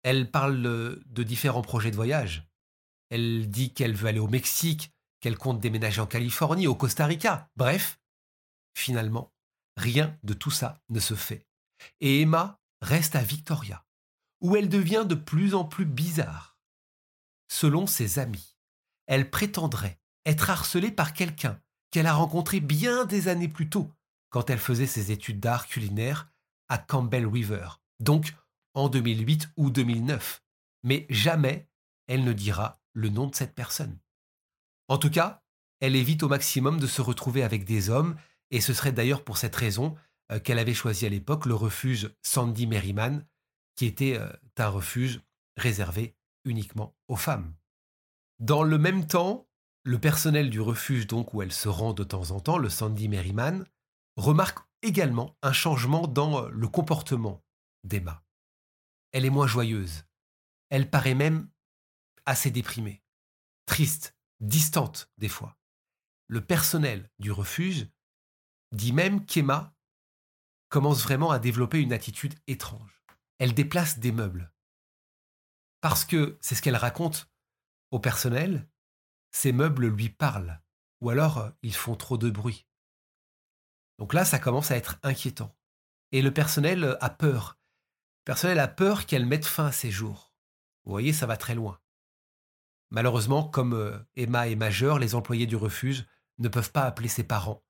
elle 0.04 0.30
parle 0.30 0.62
de 0.62 1.22
différents 1.24 1.62
projets 1.62 1.90
de 1.90 1.96
voyage. 1.96 2.48
Elle 3.10 3.50
dit 3.50 3.74
qu'elle 3.74 3.96
veut 3.96 4.06
aller 4.06 4.20
au 4.20 4.28
Mexique, 4.28 4.92
qu'elle 5.18 5.36
compte 5.36 5.58
déménager 5.58 6.00
en 6.00 6.06
Californie, 6.06 6.68
au 6.68 6.76
Costa 6.76 7.06
Rica. 7.06 7.50
Bref, 7.56 7.98
finalement, 8.72 9.33
Rien 9.76 10.16
de 10.22 10.34
tout 10.34 10.50
ça 10.50 10.82
ne 10.88 11.00
se 11.00 11.14
fait. 11.14 11.46
Et 12.00 12.20
Emma 12.20 12.60
reste 12.80 13.16
à 13.16 13.22
Victoria, 13.22 13.84
où 14.40 14.56
elle 14.56 14.68
devient 14.68 15.04
de 15.06 15.14
plus 15.14 15.54
en 15.54 15.64
plus 15.64 15.86
bizarre. 15.86 16.58
Selon 17.48 17.86
ses 17.86 18.18
amis, 18.18 18.56
elle 19.06 19.30
prétendrait 19.30 20.00
être 20.24 20.50
harcelée 20.50 20.90
par 20.90 21.12
quelqu'un 21.12 21.60
qu'elle 21.90 22.06
a 22.06 22.14
rencontré 22.14 22.60
bien 22.60 23.04
des 23.04 23.28
années 23.28 23.48
plus 23.48 23.68
tôt, 23.68 23.92
quand 24.30 24.50
elle 24.50 24.58
faisait 24.58 24.86
ses 24.86 25.12
études 25.12 25.40
d'art 25.40 25.66
culinaire 25.66 26.32
à 26.68 26.78
Campbell 26.78 27.26
River, 27.26 27.68
donc 28.00 28.34
en 28.74 28.88
2008 28.88 29.50
ou 29.56 29.70
2009. 29.70 30.42
Mais 30.82 31.06
jamais 31.08 31.68
elle 32.06 32.24
ne 32.24 32.32
dira 32.32 32.80
le 32.92 33.08
nom 33.08 33.28
de 33.28 33.34
cette 33.34 33.54
personne. 33.54 33.98
En 34.88 34.98
tout 34.98 35.10
cas, 35.10 35.42
elle 35.80 35.96
évite 35.96 36.22
au 36.22 36.28
maximum 36.28 36.78
de 36.78 36.86
se 36.86 37.02
retrouver 37.02 37.42
avec 37.42 37.64
des 37.64 37.90
hommes, 37.90 38.16
et 38.50 38.60
ce 38.60 38.72
serait 38.72 38.92
d'ailleurs 38.92 39.24
pour 39.24 39.36
cette 39.38 39.56
raison 39.56 39.96
euh, 40.32 40.40
qu'elle 40.40 40.58
avait 40.58 40.74
choisi 40.74 41.06
à 41.06 41.08
l'époque 41.08 41.46
le 41.46 41.54
refuge 41.54 42.14
Sandy 42.22 42.66
Merriman, 42.66 43.26
qui 43.76 43.86
était 43.86 44.16
euh, 44.18 44.32
un 44.56 44.68
refuge 44.68 45.20
réservé 45.56 46.16
uniquement 46.44 46.96
aux 47.08 47.16
femmes. 47.16 47.54
Dans 48.38 48.62
le 48.62 48.78
même 48.78 49.06
temps, 49.06 49.48
le 49.84 49.98
personnel 49.98 50.50
du 50.50 50.60
refuge 50.60 51.06
donc 51.06 51.34
où 51.34 51.42
elle 51.42 51.52
se 51.52 51.68
rend 51.68 51.92
de 51.92 52.04
temps 52.04 52.30
en 52.30 52.40
temps, 52.40 52.58
le 52.58 52.70
Sandy 52.70 53.08
Merriman, 53.08 53.66
remarque 54.16 54.66
également 54.82 55.36
un 55.42 55.52
changement 55.52 56.06
dans 56.06 56.44
euh, 56.44 56.50
le 56.50 56.68
comportement 56.68 57.44
d'Emma. 57.84 58.22
Elle 59.12 59.24
est 59.24 59.30
moins 59.30 59.46
joyeuse. 59.46 60.04
Elle 60.70 60.90
paraît 60.90 61.14
même 61.14 61.48
assez 62.26 62.50
déprimée, 62.50 63.02
triste, 63.66 64.16
distante 64.40 65.10
des 65.18 65.28
fois. 65.28 65.58
Le 66.26 66.40
personnel 66.40 67.10
du 67.18 67.30
refuge 67.30 67.86
dit 68.74 68.92
même 68.92 69.24
qu'Emma 69.24 69.74
commence 70.68 71.02
vraiment 71.02 71.30
à 71.30 71.38
développer 71.38 71.80
une 71.80 71.92
attitude 71.92 72.34
étrange. 72.46 73.02
Elle 73.38 73.54
déplace 73.54 73.98
des 73.98 74.12
meubles. 74.12 74.52
Parce 75.80 76.04
que, 76.04 76.38
c'est 76.40 76.54
ce 76.54 76.62
qu'elle 76.62 76.76
raconte 76.76 77.30
au 77.90 77.98
personnel, 77.98 78.68
ces 79.30 79.52
meubles 79.52 79.86
lui 79.86 80.08
parlent, 80.08 80.60
ou 81.00 81.10
alors 81.10 81.38
euh, 81.38 81.50
ils 81.62 81.74
font 81.74 81.96
trop 81.96 82.16
de 82.16 82.30
bruit. 82.30 82.66
Donc 83.98 84.14
là, 84.14 84.24
ça 84.24 84.38
commence 84.38 84.70
à 84.70 84.76
être 84.76 84.98
inquiétant. 85.02 85.56
Et 86.12 86.22
le 86.22 86.32
personnel 86.32 86.84
euh, 86.84 86.96
a 87.04 87.10
peur. 87.10 87.58
Le 88.22 88.24
personnel 88.24 88.58
a 88.58 88.68
peur 88.68 89.06
qu'elle 89.06 89.26
mette 89.26 89.44
fin 89.44 89.66
à 89.66 89.72
ses 89.72 89.90
jours. 89.90 90.34
Vous 90.84 90.92
voyez, 90.92 91.12
ça 91.12 91.26
va 91.26 91.36
très 91.36 91.54
loin. 91.54 91.80
Malheureusement, 92.90 93.44
comme 93.44 93.74
euh, 93.74 93.98
Emma 94.16 94.48
est 94.48 94.56
majeure, 94.56 94.98
les 94.98 95.14
employés 95.14 95.46
du 95.46 95.56
refuge 95.56 96.06
ne 96.38 96.48
peuvent 96.48 96.72
pas 96.72 96.84
appeler 96.84 97.08
ses 97.08 97.24
parents. 97.24 97.64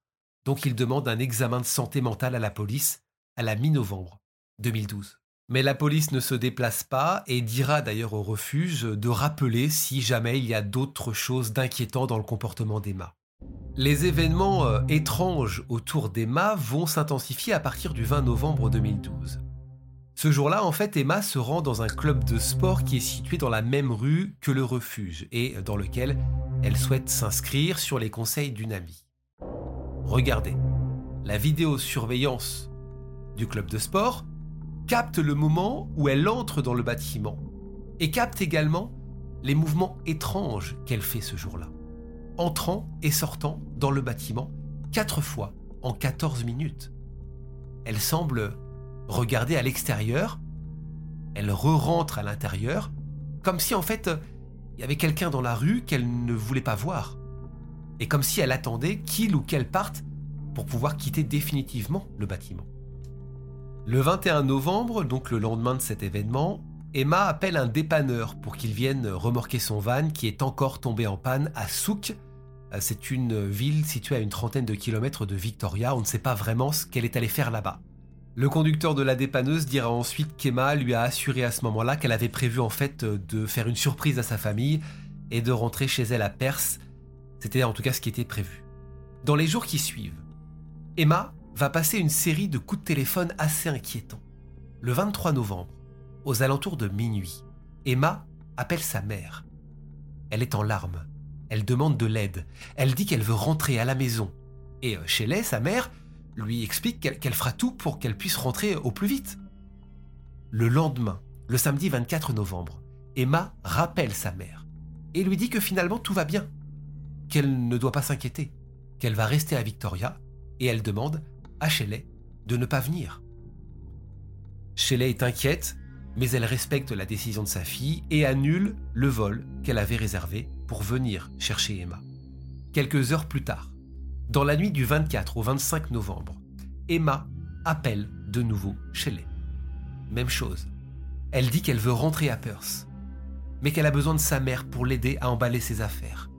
Donc 0.44 0.66
ils 0.66 0.74
demandent 0.74 1.08
un 1.08 1.18
examen 1.18 1.60
de 1.60 1.66
santé 1.66 2.00
mentale 2.00 2.34
à 2.34 2.38
la 2.38 2.50
police 2.50 3.02
à 3.36 3.42
la 3.42 3.56
mi-novembre 3.56 4.20
2012. 4.60 5.18
Mais 5.48 5.62
la 5.62 5.74
police 5.74 6.10
ne 6.12 6.20
se 6.20 6.34
déplace 6.34 6.84
pas 6.84 7.22
et 7.26 7.42
dira 7.42 7.82
d'ailleurs 7.82 8.14
au 8.14 8.22
refuge 8.22 8.82
de 8.82 9.08
rappeler 9.08 9.68
si 9.68 10.00
jamais 10.00 10.38
il 10.38 10.46
y 10.46 10.54
a 10.54 10.62
d'autres 10.62 11.12
choses 11.12 11.52
d'inquiétant 11.52 12.06
dans 12.06 12.16
le 12.16 12.22
comportement 12.22 12.80
d'Emma. 12.80 13.14
Les 13.76 14.06
événements 14.06 14.66
euh, 14.66 14.80
étranges 14.88 15.64
autour 15.68 16.08
d'Emma 16.08 16.54
vont 16.54 16.86
s'intensifier 16.86 17.52
à 17.52 17.60
partir 17.60 17.92
du 17.92 18.04
20 18.04 18.22
novembre 18.22 18.70
2012. 18.70 19.40
Ce 20.14 20.30
jour-là, 20.30 20.64
en 20.64 20.72
fait, 20.72 20.96
Emma 20.96 21.20
se 21.20 21.38
rend 21.38 21.60
dans 21.60 21.82
un 21.82 21.88
club 21.88 22.24
de 22.24 22.38
sport 22.38 22.84
qui 22.84 22.98
est 22.98 23.00
situé 23.00 23.36
dans 23.36 23.48
la 23.48 23.62
même 23.62 23.90
rue 23.90 24.36
que 24.40 24.52
le 24.52 24.64
refuge 24.64 25.26
et 25.32 25.56
dans 25.62 25.76
lequel 25.76 26.16
elle 26.62 26.76
souhaite 26.76 27.10
s'inscrire 27.10 27.80
sur 27.80 27.98
les 27.98 28.10
conseils 28.10 28.52
d'une 28.52 28.72
amie. 28.72 29.03
Regardez, 30.06 30.54
la 31.24 31.38
vidéosurveillance 31.38 32.70
du 33.36 33.48
club 33.48 33.70
de 33.70 33.78
sport 33.78 34.26
capte 34.86 35.18
le 35.18 35.34
moment 35.34 35.88
où 35.96 36.08
elle 36.08 36.28
entre 36.28 36.60
dans 36.60 36.74
le 36.74 36.82
bâtiment 36.82 37.38
et 38.00 38.10
capte 38.10 38.42
également 38.42 38.92
les 39.42 39.54
mouvements 39.54 39.96
étranges 40.04 40.76
qu'elle 40.84 41.00
fait 41.00 41.22
ce 41.22 41.36
jour-là, 41.36 41.68
entrant 42.36 42.88
et 43.02 43.10
sortant 43.10 43.60
dans 43.76 43.90
le 43.90 44.02
bâtiment 44.02 44.50
quatre 44.92 45.22
fois 45.22 45.54
en 45.82 45.92
14 45.92 46.44
minutes. 46.44 46.92
Elle 47.86 47.98
semble 47.98 48.56
regarder 49.08 49.56
à 49.56 49.62
l'extérieur, 49.62 50.38
elle 51.34 51.50
re-rentre 51.50 52.18
à 52.18 52.22
l'intérieur, 52.22 52.92
comme 53.42 53.58
si 53.58 53.74
en 53.74 53.82
fait 53.82 54.10
il 54.76 54.80
y 54.80 54.84
avait 54.84 54.96
quelqu'un 54.96 55.30
dans 55.30 55.42
la 55.42 55.54
rue 55.54 55.82
qu'elle 55.82 56.24
ne 56.24 56.32
voulait 56.34 56.60
pas 56.60 56.74
voir, 56.74 57.16
et 58.04 58.06
comme 58.06 58.22
si 58.22 58.42
elle 58.42 58.52
attendait 58.52 58.98
qu'il 58.98 59.34
ou 59.34 59.40
qu'elle 59.40 59.66
parte 59.66 60.04
pour 60.54 60.66
pouvoir 60.66 60.98
quitter 60.98 61.22
définitivement 61.22 62.06
le 62.18 62.26
bâtiment. 62.26 62.66
Le 63.86 63.98
21 63.98 64.42
novembre, 64.42 65.04
donc 65.04 65.30
le 65.30 65.38
lendemain 65.38 65.74
de 65.74 65.80
cet 65.80 66.02
événement, 66.02 66.62
Emma 66.92 67.24
appelle 67.24 67.56
un 67.56 67.66
dépanneur 67.66 68.34
pour 68.36 68.58
qu'il 68.58 68.72
vienne 68.72 69.08
remorquer 69.08 69.58
son 69.58 69.78
van 69.78 70.10
qui 70.10 70.26
est 70.26 70.42
encore 70.42 70.82
tombé 70.82 71.06
en 71.06 71.16
panne 71.16 71.50
à 71.54 71.66
Souk. 71.66 72.14
Euh, 72.74 72.76
c'est 72.78 73.10
une 73.10 73.48
ville 73.48 73.86
située 73.86 74.16
à 74.16 74.18
une 74.18 74.28
trentaine 74.28 74.66
de 74.66 74.74
kilomètres 74.74 75.24
de 75.24 75.34
Victoria. 75.34 75.96
On 75.96 76.00
ne 76.00 76.04
sait 76.04 76.18
pas 76.18 76.34
vraiment 76.34 76.72
ce 76.72 76.84
qu'elle 76.84 77.06
est 77.06 77.16
allée 77.16 77.26
faire 77.26 77.50
là-bas. 77.50 77.80
Le 78.34 78.50
conducteur 78.50 78.94
de 78.94 79.02
la 79.02 79.14
dépanneuse 79.14 79.64
dira 79.64 79.90
ensuite 79.90 80.36
qu'Emma 80.36 80.74
lui 80.74 80.92
a 80.92 81.00
assuré 81.00 81.42
à 81.42 81.50
ce 81.50 81.64
moment-là 81.64 81.96
qu'elle 81.96 82.12
avait 82.12 82.28
prévu 82.28 82.60
en 82.60 82.68
fait 82.68 83.02
de 83.02 83.46
faire 83.46 83.66
une 83.66 83.76
surprise 83.76 84.18
à 84.18 84.22
sa 84.22 84.36
famille 84.36 84.82
et 85.30 85.40
de 85.40 85.52
rentrer 85.52 85.88
chez 85.88 86.02
elle 86.02 86.20
à 86.20 86.28
Perse. 86.28 86.80
C'était 87.44 87.62
en 87.62 87.74
tout 87.74 87.82
cas 87.82 87.92
ce 87.92 88.00
qui 88.00 88.08
était 88.08 88.24
prévu. 88.24 88.64
Dans 89.26 89.34
les 89.36 89.46
jours 89.46 89.66
qui 89.66 89.78
suivent, 89.78 90.18
Emma 90.96 91.34
va 91.54 91.68
passer 91.68 91.98
une 91.98 92.08
série 92.08 92.48
de 92.48 92.56
coups 92.56 92.80
de 92.80 92.86
téléphone 92.86 93.34
assez 93.36 93.68
inquiétants. 93.68 94.22
Le 94.80 94.92
23 94.92 95.32
novembre, 95.32 95.74
aux 96.24 96.42
alentours 96.42 96.78
de 96.78 96.88
minuit, 96.88 97.44
Emma 97.84 98.26
appelle 98.56 98.80
sa 98.80 99.02
mère. 99.02 99.44
Elle 100.30 100.40
est 100.40 100.54
en 100.54 100.62
larmes. 100.62 101.04
Elle 101.50 101.66
demande 101.66 101.98
de 101.98 102.06
l'aide. 102.06 102.46
Elle 102.76 102.94
dit 102.94 103.04
qu'elle 103.04 103.20
veut 103.20 103.34
rentrer 103.34 103.78
à 103.78 103.84
la 103.84 103.94
maison. 103.94 104.32
Et 104.80 104.96
euh, 104.96 105.06
Shelley, 105.06 105.42
sa 105.42 105.60
mère, 105.60 105.90
lui 106.36 106.64
explique 106.64 106.98
qu'elle 106.98 107.34
fera 107.34 107.52
tout 107.52 107.72
pour 107.72 107.98
qu'elle 107.98 108.16
puisse 108.16 108.36
rentrer 108.36 108.74
au 108.74 108.90
plus 108.90 109.06
vite. 109.06 109.38
Le 110.50 110.68
lendemain, 110.68 111.20
le 111.48 111.58
samedi 111.58 111.90
24 111.90 112.32
novembre, 112.32 112.80
Emma 113.16 113.54
rappelle 113.64 114.14
sa 114.14 114.32
mère 114.32 114.64
et 115.12 115.22
lui 115.22 115.36
dit 115.36 115.50
que 115.50 115.60
finalement 115.60 115.98
tout 115.98 116.14
va 116.14 116.24
bien, 116.24 116.48
qu'elle 117.28 117.68
ne 117.68 117.78
doit 117.78 117.92
pas 117.92 118.02
s'inquiéter, 118.02 118.52
qu'elle 118.98 119.14
va 119.14 119.26
rester 119.26 119.56
à 119.56 119.62
Victoria 119.62 120.18
et 120.60 120.66
elle 120.66 120.82
demande 120.82 121.22
à 121.60 121.68
Shelley 121.68 122.06
de 122.46 122.56
ne 122.56 122.66
pas 122.66 122.80
venir. 122.80 123.22
Shelley 124.76 125.10
est 125.10 125.22
inquiète, 125.22 125.76
mais 126.16 126.30
elle 126.30 126.44
respecte 126.44 126.92
la 126.92 127.06
décision 127.06 127.42
de 127.42 127.48
sa 127.48 127.64
fille 127.64 128.02
et 128.10 128.24
annule 128.24 128.76
le 128.92 129.08
vol 129.08 129.46
qu'elle 129.62 129.78
avait 129.78 129.96
réservé 129.96 130.48
pour 130.66 130.82
venir 130.82 131.30
chercher 131.38 131.80
Emma. 131.80 132.00
Quelques 132.72 133.12
heures 133.12 133.26
plus 133.26 133.44
tard, 133.44 133.70
dans 134.28 134.44
la 134.44 134.56
nuit 134.56 134.70
du 134.70 134.84
24 134.84 135.36
au 135.36 135.42
25 135.42 135.90
novembre, 135.90 136.34
Emma 136.88 137.26
appelle 137.64 138.08
de 138.28 138.42
nouveau 138.42 138.74
Shelley. 138.92 139.26
Même 140.10 140.28
chose. 140.28 140.66
Elle 141.32 141.50
dit 141.50 141.62
qu'elle 141.62 141.78
veut 141.78 141.92
rentrer 141.92 142.30
à 142.30 142.36
Perth, 142.36 142.86
mais 143.62 143.72
qu'elle 143.72 143.86
a 143.86 143.90
besoin 143.90 144.14
de 144.14 144.20
sa 144.20 144.40
mère 144.40 144.64
pour 144.64 144.86
l'aider 144.86 145.18
à 145.20 145.30
emballer 145.30 145.60
ses 145.60 145.80
affaires. 145.80 146.30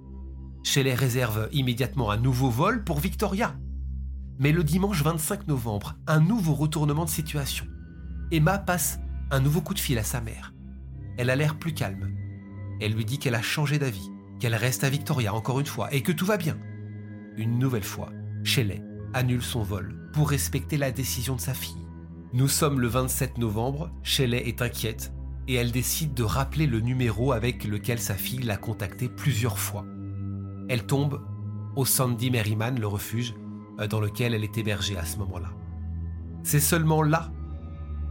Shelley 0.65 0.95
réserve 0.95 1.47
immédiatement 1.51 2.09
un 2.09 2.17
nouveau 2.17 2.49
vol 2.49 2.83
pour 2.83 2.99
Victoria, 2.99 3.55
mais 4.39 4.51
le 4.51 4.63
dimanche 4.63 5.03
25 5.03 5.47
novembre, 5.47 5.95
un 6.07 6.19
nouveau 6.19 6.55
retournement 6.55 7.05
de 7.05 7.09
situation. 7.09 7.67
Emma 8.31 8.57
passe 8.57 8.99
un 9.29 9.39
nouveau 9.41 9.61
coup 9.61 9.75
de 9.75 9.79
fil 9.79 9.99
à 9.99 10.03
sa 10.03 10.21
mère. 10.21 10.55
Elle 11.17 11.29
a 11.29 11.35
l'air 11.35 11.59
plus 11.59 11.75
calme. 11.75 12.11
Elle 12.81 12.93
lui 12.93 13.05
dit 13.05 13.19
qu'elle 13.19 13.35
a 13.35 13.43
changé 13.43 13.77
d'avis, 13.77 14.09
qu'elle 14.39 14.55
reste 14.55 14.83
à 14.83 14.89
Victoria 14.89 15.35
encore 15.35 15.59
une 15.59 15.67
fois 15.67 15.93
et 15.93 16.01
que 16.01 16.11
tout 16.11 16.25
va 16.25 16.35
bien. 16.35 16.57
Une 17.37 17.59
nouvelle 17.59 17.83
fois, 17.83 18.09
Shelley 18.43 18.81
annule 19.13 19.43
son 19.43 19.61
vol 19.61 20.09
pour 20.13 20.31
respecter 20.31 20.77
la 20.77 20.91
décision 20.91 21.35
de 21.35 21.41
sa 21.41 21.53
fille. 21.53 21.87
Nous 22.33 22.47
sommes 22.47 22.79
le 22.79 22.87
27 22.87 23.37
novembre, 23.37 23.91
Shelley 24.01 24.49
est 24.49 24.63
inquiète 24.63 25.13
et 25.47 25.53
elle 25.53 25.71
décide 25.71 26.15
de 26.15 26.23
rappeler 26.23 26.65
le 26.65 26.79
numéro 26.79 27.33
avec 27.33 27.65
lequel 27.65 27.99
sa 27.99 28.15
fille 28.15 28.41
l'a 28.41 28.57
contacté 28.57 29.09
plusieurs 29.09 29.59
fois. 29.59 29.85
Elle 30.69 30.85
tombe 30.85 31.21
au 31.75 31.85
Sandy 31.85 32.31
Merriman, 32.31 32.79
le 32.79 32.87
refuge, 32.87 33.35
euh, 33.79 33.87
dans 33.87 33.99
lequel 33.99 34.33
elle 34.33 34.43
est 34.43 34.57
hébergée 34.57 34.97
à 34.97 35.05
ce 35.05 35.17
moment-là. 35.17 35.49
C'est 36.43 36.59
seulement 36.59 37.01
là, 37.01 37.31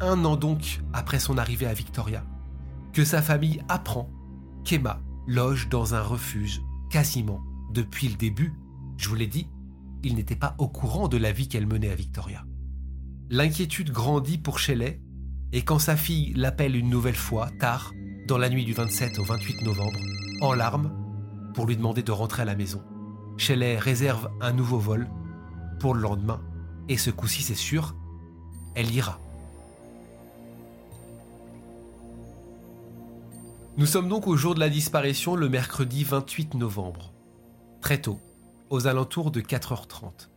un 0.00 0.24
an 0.24 0.36
donc 0.36 0.80
après 0.92 1.18
son 1.18 1.38
arrivée 1.38 1.66
à 1.66 1.74
Victoria, 1.74 2.24
que 2.92 3.04
sa 3.04 3.22
famille 3.22 3.62
apprend 3.68 4.10
qu'Emma 4.64 5.00
loge 5.26 5.68
dans 5.68 5.94
un 5.94 6.02
refuge 6.02 6.60
quasiment 6.90 7.42
depuis 7.72 8.08
le 8.08 8.16
début. 8.16 8.52
Je 8.96 9.08
vous 9.08 9.14
l'ai 9.14 9.26
dit, 9.26 9.48
il 10.02 10.14
n'était 10.14 10.36
pas 10.36 10.54
au 10.58 10.68
courant 10.68 11.08
de 11.08 11.16
la 11.16 11.32
vie 11.32 11.48
qu'elle 11.48 11.66
menait 11.66 11.90
à 11.90 11.94
Victoria. 11.94 12.44
L'inquiétude 13.30 13.90
grandit 13.90 14.38
pour 14.38 14.58
Shelley, 14.58 15.00
et 15.52 15.62
quand 15.62 15.78
sa 15.78 15.96
fille 15.96 16.32
l'appelle 16.34 16.76
une 16.76 16.90
nouvelle 16.90 17.16
fois, 17.16 17.48
tard, 17.58 17.92
dans 18.26 18.38
la 18.38 18.50
nuit 18.50 18.64
du 18.64 18.74
27 18.74 19.18
au 19.18 19.24
28 19.24 19.62
novembre, 19.62 19.98
en 20.42 20.52
larmes, 20.52 20.92
pour 21.54 21.66
lui 21.66 21.76
demander 21.76 22.02
de 22.02 22.12
rentrer 22.12 22.42
à 22.42 22.44
la 22.44 22.56
maison, 22.56 22.82
Shelley 23.36 23.78
réserve 23.78 24.30
un 24.40 24.52
nouveau 24.52 24.78
vol 24.78 25.08
pour 25.80 25.94
le 25.94 26.00
lendemain. 26.00 26.40
Et 26.88 26.96
ce 26.98 27.10
coup-ci, 27.10 27.42
c'est 27.42 27.54
sûr, 27.54 27.94
elle 28.74 28.94
ira. 28.94 29.18
Nous 33.76 33.86
sommes 33.86 34.08
donc 34.08 34.26
au 34.26 34.36
jour 34.36 34.54
de 34.54 34.60
la 34.60 34.68
disparition, 34.68 35.34
le 35.34 35.48
mercredi 35.48 36.04
28 36.04 36.54
novembre. 36.54 37.12
Très 37.80 38.00
tôt, 38.00 38.20
aux 38.70 38.86
alentours 38.86 39.30
de 39.30 39.40
4h30. 39.40 40.28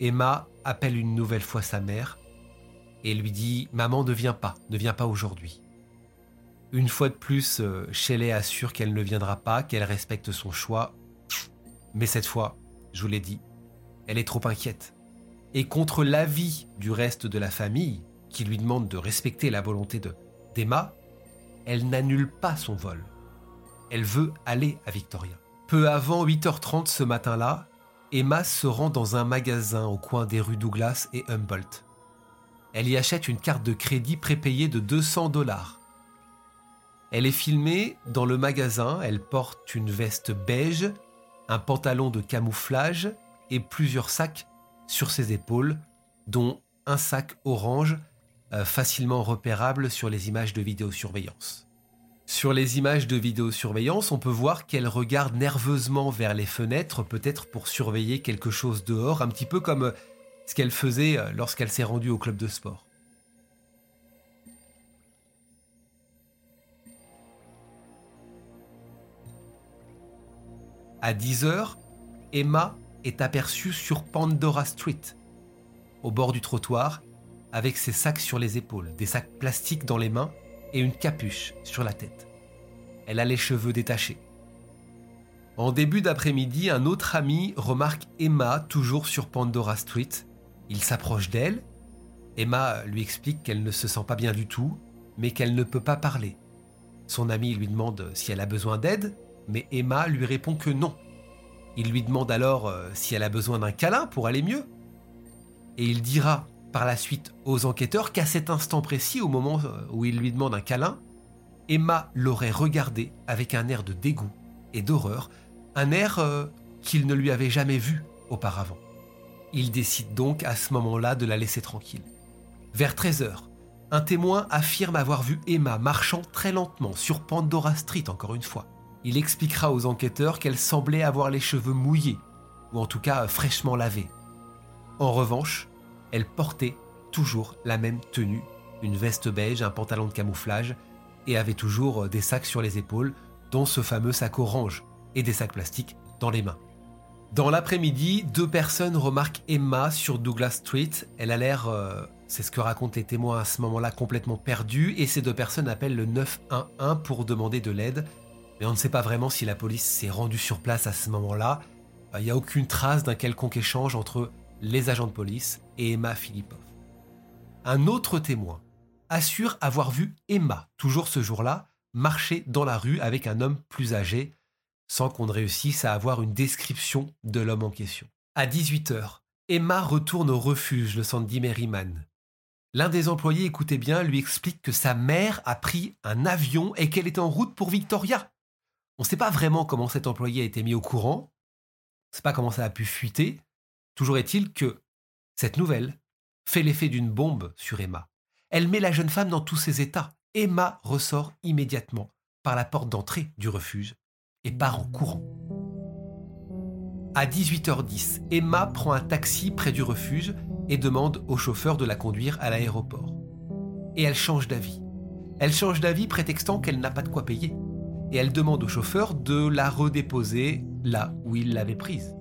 Emma 0.00 0.48
appelle 0.64 0.96
une 0.96 1.14
nouvelle 1.14 1.42
fois 1.42 1.60
sa 1.62 1.80
mère 1.80 2.18
et 3.04 3.14
lui 3.14 3.30
dit 3.30 3.68
Maman 3.72 4.04
ne 4.04 4.12
vient 4.12 4.32
pas, 4.32 4.54
ne 4.70 4.78
vient 4.78 4.94
pas 4.94 5.06
aujourd'hui. 5.06 5.60
Une 6.72 6.88
fois 6.88 7.08
de 7.08 7.14
plus, 7.14 7.60
euh, 7.60 7.86
Shelley 7.92 8.30
assure 8.30 8.72
qu'elle 8.72 8.92
ne 8.92 9.02
viendra 9.02 9.36
pas, 9.36 9.62
qu'elle 9.62 9.84
respecte 9.84 10.32
son 10.32 10.50
choix. 10.50 10.94
Mais 11.94 12.06
cette 12.06 12.26
fois, 12.26 12.58
je 12.92 13.02
vous 13.02 13.08
l'ai 13.08 13.20
dit, 13.20 13.40
elle 14.06 14.18
est 14.18 14.26
trop 14.26 14.46
inquiète. 14.46 14.94
Et 15.54 15.66
contre 15.66 16.04
l'avis 16.04 16.68
du 16.78 16.90
reste 16.90 17.26
de 17.26 17.38
la 17.38 17.50
famille, 17.50 18.02
qui 18.28 18.44
lui 18.44 18.58
demande 18.58 18.88
de 18.88 18.98
respecter 18.98 19.48
la 19.50 19.62
volonté 19.62 19.98
de 20.00 20.14
d'Emma, 20.54 20.94
elle 21.64 21.88
n'annule 21.88 22.30
pas 22.30 22.56
son 22.56 22.74
vol. 22.74 23.04
Elle 23.90 24.04
veut 24.04 24.32
aller 24.44 24.78
à 24.86 24.90
Victoria. 24.90 25.34
Peu 25.68 25.88
avant 25.88 26.26
8h30 26.26 26.86
ce 26.86 27.02
matin-là, 27.02 27.68
Emma 28.12 28.44
se 28.44 28.66
rend 28.66 28.90
dans 28.90 29.16
un 29.16 29.24
magasin 29.24 29.84
au 29.86 29.98
coin 29.98 30.26
des 30.26 30.40
rues 30.40 30.56
Douglas 30.56 31.08
et 31.12 31.24
Humboldt. 31.28 31.84
Elle 32.72 32.88
y 32.88 32.96
achète 32.96 33.28
une 33.28 33.38
carte 33.38 33.62
de 33.62 33.72
crédit 33.72 34.16
prépayée 34.16 34.68
de 34.68 34.80
200 34.80 35.28
dollars. 35.28 35.77
Elle 37.10 37.24
est 37.24 37.32
filmée 37.32 37.96
dans 38.06 38.26
le 38.26 38.36
magasin, 38.36 39.00
elle 39.02 39.20
porte 39.20 39.74
une 39.74 39.90
veste 39.90 40.30
beige, 40.32 40.90
un 41.48 41.58
pantalon 41.58 42.10
de 42.10 42.20
camouflage 42.20 43.10
et 43.50 43.60
plusieurs 43.60 44.10
sacs 44.10 44.46
sur 44.86 45.10
ses 45.10 45.32
épaules, 45.32 45.78
dont 46.26 46.60
un 46.86 46.98
sac 46.98 47.36
orange 47.44 47.98
euh, 48.52 48.64
facilement 48.64 49.22
repérable 49.22 49.90
sur 49.90 50.10
les 50.10 50.28
images 50.28 50.52
de 50.52 50.60
vidéosurveillance. 50.60 51.66
Sur 52.26 52.52
les 52.52 52.76
images 52.76 53.06
de 53.06 53.16
vidéosurveillance, 53.16 54.12
on 54.12 54.18
peut 54.18 54.28
voir 54.28 54.66
qu'elle 54.66 54.86
regarde 54.86 55.34
nerveusement 55.34 56.10
vers 56.10 56.34
les 56.34 56.44
fenêtres, 56.44 57.02
peut-être 57.02 57.50
pour 57.50 57.68
surveiller 57.68 58.20
quelque 58.20 58.50
chose 58.50 58.84
dehors, 58.84 59.22
un 59.22 59.28
petit 59.28 59.46
peu 59.46 59.60
comme 59.60 59.84
euh, 59.84 59.92
ce 60.44 60.54
qu'elle 60.54 60.70
faisait 60.70 61.18
euh, 61.18 61.30
lorsqu'elle 61.32 61.70
s'est 61.70 61.84
rendue 61.84 62.10
au 62.10 62.18
club 62.18 62.36
de 62.36 62.48
sport. 62.48 62.87
À 71.00 71.14
10 71.14 71.44
heures, 71.44 71.78
Emma 72.32 72.76
est 73.04 73.20
aperçue 73.20 73.72
sur 73.72 74.02
Pandora 74.02 74.64
Street, 74.64 75.00
au 76.02 76.10
bord 76.10 76.32
du 76.32 76.40
trottoir, 76.40 77.02
avec 77.52 77.76
ses 77.76 77.92
sacs 77.92 78.18
sur 78.18 78.40
les 78.40 78.58
épaules, 78.58 78.94
des 78.96 79.06
sacs 79.06 79.30
plastiques 79.38 79.84
dans 79.84 79.96
les 79.96 80.08
mains 80.08 80.32
et 80.72 80.80
une 80.80 80.92
capuche 80.92 81.54
sur 81.62 81.84
la 81.84 81.92
tête. 81.92 82.26
Elle 83.06 83.20
a 83.20 83.24
les 83.24 83.36
cheveux 83.36 83.72
détachés. 83.72 84.18
En 85.56 85.70
début 85.70 86.02
d'après-midi, 86.02 86.68
un 86.68 86.84
autre 86.84 87.14
ami 87.14 87.54
remarque 87.56 88.02
Emma 88.18 88.58
toujours 88.68 89.06
sur 89.06 89.28
Pandora 89.28 89.76
Street. 89.76 90.08
Il 90.68 90.82
s'approche 90.82 91.30
d'elle. 91.30 91.62
Emma 92.36 92.84
lui 92.86 93.02
explique 93.02 93.44
qu'elle 93.44 93.62
ne 93.62 93.70
se 93.70 93.86
sent 93.86 94.04
pas 94.06 94.16
bien 94.16 94.32
du 94.32 94.48
tout, 94.48 94.78
mais 95.16 95.30
qu'elle 95.30 95.54
ne 95.54 95.62
peut 95.62 95.80
pas 95.80 95.96
parler. 95.96 96.36
Son 97.06 97.30
ami 97.30 97.54
lui 97.54 97.68
demande 97.68 98.10
si 98.14 98.32
elle 98.32 98.40
a 98.40 98.46
besoin 98.46 98.78
d'aide, 98.78 99.16
mais 99.48 99.66
Emma 99.72 100.06
lui 100.06 100.24
répond 100.24 100.54
que 100.54 100.70
non. 100.70 100.94
Il 101.76 101.90
lui 101.90 102.02
demande 102.02 102.30
alors 102.30 102.68
euh, 102.68 102.88
si 102.94 103.14
elle 103.14 103.22
a 103.22 103.28
besoin 103.28 103.58
d'un 103.58 103.72
câlin 103.72 104.06
pour 104.06 104.26
aller 104.26 104.42
mieux. 104.42 104.64
Et 105.76 105.84
il 105.84 106.02
dira 106.02 106.46
par 106.72 106.84
la 106.84 106.96
suite 106.96 107.32
aux 107.44 107.66
enquêteurs 107.66 108.12
qu'à 108.12 108.26
cet 108.26 108.50
instant 108.50 108.82
précis, 108.82 109.20
au 109.20 109.28
moment 109.28 109.60
euh, 109.64 109.86
où 109.90 110.04
il 110.04 110.18
lui 110.18 110.32
demande 110.32 110.54
un 110.54 110.60
câlin, 110.60 110.98
Emma 111.68 112.10
l'aurait 112.14 112.50
regardé 112.50 113.12
avec 113.26 113.54
un 113.54 113.68
air 113.68 113.82
de 113.82 113.92
dégoût 113.92 114.30
et 114.74 114.82
d'horreur, 114.82 115.30
un 115.74 115.92
air 115.92 116.18
euh, 116.18 116.46
qu'il 116.82 117.06
ne 117.06 117.14
lui 117.14 117.30
avait 117.30 117.50
jamais 117.50 117.78
vu 117.78 118.02
auparavant. 118.30 118.78
Il 119.52 119.70
décide 119.70 120.14
donc 120.14 120.42
à 120.42 120.56
ce 120.56 120.74
moment-là 120.74 121.14
de 121.14 121.26
la 121.26 121.36
laisser 121.36 121.60
tranquille. 121.60 122.02
Vers 122.74 122.94
13 122.94 123.22
h 123.22 123.48
un 123.90 124.02
témoin 124.02 124.46
affirme 124.50 124.96
avoir 124.96 125.22
vu 125.22 125.40
Emma 125.46 125.78
marchant 125.78 126.20
très 126.20 126.52
lentement 126.52 126.92
sur 126.94 127.20
Pandora 127.20 127.74
Street 127.74 128.04
encore 128.08 128.34
une 128.34 128.42
fois. 128.42 128.66
Il 129.04 129.16
expliquera 129.16 129.72
aux 129.72 129.86
enquêteurs 129.86 130.38
qu'elle 130.38 130.58
semblait 130.58 131.02
avoir 131.02 131.30
les 131.30 131.40
cheveux 131.40 131.72
mouillés, 131.72 132.18
ou 132.72 132.80
en 132.80 132.86
tout 132.86 133.00
cas 133.00 133.26
fraîchement 133.28 133.76
lavés. 133.76 134.08
En 134.98 135.12
revanche, 135.12 135.68
elle 136.10 136.26
portait 136.26 136.76
toujours 137.12 137.54
la 137.64 137.78
même 137.78 138.00
tenue, 138.12 138.42
une 138.82 138.96
veste 138.96 139.28
beige, 139.28 139.62
un 139.62 139.70
pantalon 139.70 140.06
de 140.06 140.12
camouflage, 140.12 140.74
et 141.26 141.36
avait 141.36 141.54
toujours 141.54 142.04
euh, 142.04 142.08
des 142.08 142.20
sacs 142.20 142.46
sur 142.46 142.62
les 142.62 142.78
épaules, 142.78 143.14
dont 143.50 143.66
ce 143.66 143.82
fameux 143.82 144.12
sac 144.12 144.38
orange, 144.38 144.84
et 145.14 145.22
des 145.22 145.32
sacs 145.32 145.52
plastiques 145.52 145.96
dans 146.20 146.30
les 146.30 146.42
mains. 146.42 146.58
Dans 147.32 147.50
l'après-midi, 147.50 148.24
deux 148.24 148.48
personnes 148.48 148.96
remarquent 148.96 149.42
Emma 149.48 149.90
sur 149.90 150.18
Douglas 150.18 150.50
Street. 150.50 150.90
Elle 151.18 151.30
a 151.30 151.36
l'air, 151.36 151.68
euh, 151.68 152.02
c'est 152.26 152.42
ce 152.42 152.50
que 152.50 152.60
racontent 152.60 152.94
les 152.96 153.04
témoins 153.04 153.40
à 153.40 153.44
ce 153.44 153.60
moment-là, 153.62 153.90
complètement 153.90 154.38
perdue, 154.38 154.94
et 154.96 155.06
ces 155.06 155.20
deux 155.20 155.34
personnes 155.34 155.68
appellent 155.68 155.96
le 155.96 156.06
911 156.06 156.98
pour 157.04 157.24
demander 157.26 157.60
de 157.60 157.70
l'aide. 157.70 158.06
Mais 158.60 158.66
on 158.66 158.72
ne 158.72 158.76
sait 158.76 158.88
pas 158.88 159.02
vraiment 159.02 159.30
si 159.30 159.44
la 159.44 159.54
police 159.54 159.84
s'est 159.84 160.10
rendue 160.10 160.38
sur 160.38 160.58
place 160.58 160.86
à 160.86 160.92
ce 160.92 161.10
moment-là. 161.10 161.60
Il 162.18 162.24
n'y 162.24 162.30
a 162.30 162.36
aucune 162.36 162.66
trace 162.66 163.04
d'un 163.04 163.14
quelconque 163.14 163.56
échange 163.56 163.94
entre 163.94 164.32
les 164.60 164.90
agents 164.90 165.06
de 165.06 165.12
police 165.12 165.60
et 165.76 165.92
Emma 165.92 166.14
Philippov. 166.14 166.58
Un 167.64 167.86
autre 167.86 168.18
témoin 168.18 168.60
assure 169.08 169.56
avoir 169.60 169.90
vu 169.90 170.14
Emma, 170.28 170.68
toujours 170.76 171.08
ce 171.08 171.22
jour-là, 171.22 171.68
marcher 171.94 172.44
dans 172.46 172.64
la 172.64 172.78
rue 172.78 173.00
avec 173.00 173.26
un 173.26 173.40
homme 173.40 173.58
plus 173.68 173.94
âgé, 173.94 174.34
sans 174.88 175.08
qu'on 175.08 175.26
réussisse 175.26 175.84
à 175.84 175.92
avoir 175.92 176.22
une 176.22 176.32
description 176.32 177.12
de 177.24 177.40
l'homme 177.40 177.62
en 177.62 177.70
question. 177.70 178.06
À 178.34 178.46
18h, 178.46 179.20
Emma 179.48 179.80
retourne 179.80 180.30
au 180.30 180.38
refuge, 180.38 180.96
le 180.96 181.02
Sandy 181.02 181.40
Merriman. 181.40 182.06
L'un 182.74 182.88
des 182.88 183.08
employés, 183.08 183.46
écoutez 183.46 183.78
bien, 183.78 184.02
lui 184.02 184.18
explique 184.18 184.60
que 184.60 184.72
sa 184.72 184.94
mère 184.94 185.40
a 185.44 185.54
pris 185.54 185.96
un 186.04 186.26
avion 186.26 186.74
et 186.76 186.90
qu'elle 186.90 187.06
est 187.06 187.18
en 187.18 187.30
route 187.30 187.54
pour 187.54 187.70
Victoria. 187.70 188.30
On 188.98 189.04
ne 189.04 189.06
sait 189.06 189.16
pas 189.16 189.30
vraiment 189.30 189.64
comment 189.64 189.88
cet 189.88 190.08
employé 190.08 190.42
a 190.42 190.44
été 190.44 190.64
mis 190.64 190.74
au 190.74 190.80
courant, 190.80 191.32
on 192.08 192.12
ne 192.12 192.16
sait 192.16 192.22
pas 192.22 192.32
comment 192.32 192.50
ça 192.50 192.64
a 192.64 192.70
pu 192.70 192.84
fuiter. 192.84 193.40
Toujours 193.94 194.18
est-il 194.18 194.52
que 194.52 194.82
cette 195.36 195.56
nouvelle 195.56 195.98
fait 196.44 196.62
l'effet 196.62 196.88
d'une 196.88 197.10
bombe 197.10 197.52
sur 197.56 197.80
Emma. 197.80 198.08
Elle 198.50 198.66
met 198.66 198.80
la 198.80 198.90
jeune 198.90 199.08
femme 199.08 199.28
dans 199.28 199.40
tous 199.40 199.56
ses 199.56 199.80
états. 199.80 200.14
Emma 200.34 200.80
ressort 200.82 201.32
immédiatement 201.42 202.10
par 202.42 202.56
la 202.56 202.64
porte 202.64 202.88
d'entrée 202.88 203.30
du 203.38 203.48
refuge 203.48 203.94
et 204.44 204.50
part 204.50 204.80
en 204.80 204.84
courant. 204.84 205.22
À 207.14 207.26
18h10, 207.26 208.22
Emma 208.30 208.66
prend 208.66 208.92
un 208.92 209.00
taxi 209.00 209.50
près 209.50 209.72
du 209.72 209.82
refuge 209.82 210.34
et 210.68 210.78
demande 210.78 211.24
au 211.28 211.36
chauffeur 211.36 211.76
de 211.76 211.84
la 211.84 211.94
conduire 211.94 212.38
à 212.40 212.50
l'aéroport. 212.50 213.14
Et 213.96 214.02
elle 214.02 214.14
change 214.14 214.48
d'avis. 214.48 214.80
Elle 215.38 215.52
change 215.52 215.80
d'avis 215.80 216.06
prétextant 216.08 216.60
qu'elle 216.60 216.80
n'a 216.80 216.90
pas 216.90 217.02
de 217.02 217.08
quoi 217.08 217.24
payer. 217.24 217.54
Et 218.12 218.16
elle 218.16 218.32
demande 218.32 218.64
au 218.64 218.68
chauffeur 218.68 219.14
de 219.14 219.48
la 219.48 219.68
redéposer 219.68 220.64
là 220.84 221.12
où 221.24 221.36
il 221.36 221.54
l'avait 221.54 221.76
prise. 221.76 222.14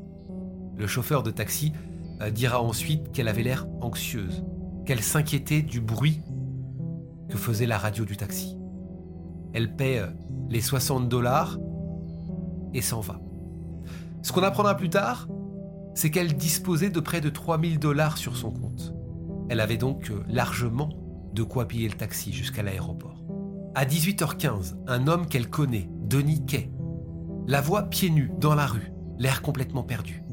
Le 0.76 0.88
chauffeur 0.88 1.24
de 1.24 1.32
taxi 1.32 1.74
euh, 2.22 2.30
dira 2.30 2.62
ensuite 2.62 3.12
qu'elle 3.12 3.28
avait 3.28 3.44
l'air 3.44 3.68
anxieuse, 3.82 4.44
qu'elle 4.86 5.02
s'inquiétait 5.02 5.62
du 5.62 5.82
bruit 5.82 6.22
que 7.30 7.38
faisait 7.38 7.66
la 7.66 7.78
radio 7.78 8.06
du 8.06 8.18
taxi. 8.18 8.58
Elle 9.54 9.76
paie 9.76 10.00
euh, 10.00 10.08
les 10.50 10.62
60 10.62 11.10
dollars 11.10 11.58
et 12.74 12.82
s'en 12.82 13.00
va. 13.00 13.20
Ce 14.22 14.32
qu'on 14.32 14.44
apprendra 14.44 14.76
plus 14.76 14.90
tard, 14.90 15.28
c'est 15.96 16.12
qu'elle 16.12 16.36
disposait 16.36 16.90
de 16.90 17.00
près 17.00 17.22
de 17.22 17.30
3000 17.30 17.80
dollars 17.80 18.18
sur 18.18 18.36
son 18.36 18.52
compte. 18.52 18.94
Elle 19.50 19.60
avait 19.60 19.78
donc 19.78 20.12
euh, 20.12 20.24
largement 20.28 20.90
de 21.34 21.44
quoi 21.44 21.68
payer 21.68 21.88
le 21.88 21.96
taxi 21.96 22.34
jusqu'à 22.34 22.64
l'aéroport. 22.64 23.27
À 23.80 23.86
18h15, 23.86 24.74
un 24.88 25.06
homme 25.06 25.28
qu'elle 25.28 25.52
connaît, 25.52 25.88
Denis 26.02 26.44
Kay, 26.48 26.72
la 27.46 27.62
voit 27.62 27.84
pieds 27.84 28.10
nus 28.10 28.32
dans 28.40 28.56
la 28.56 28.66
rue, 28.66 28.92
l'air 29.20 29.44
complètement 29.44 29.84
perdu. 29.84 30.24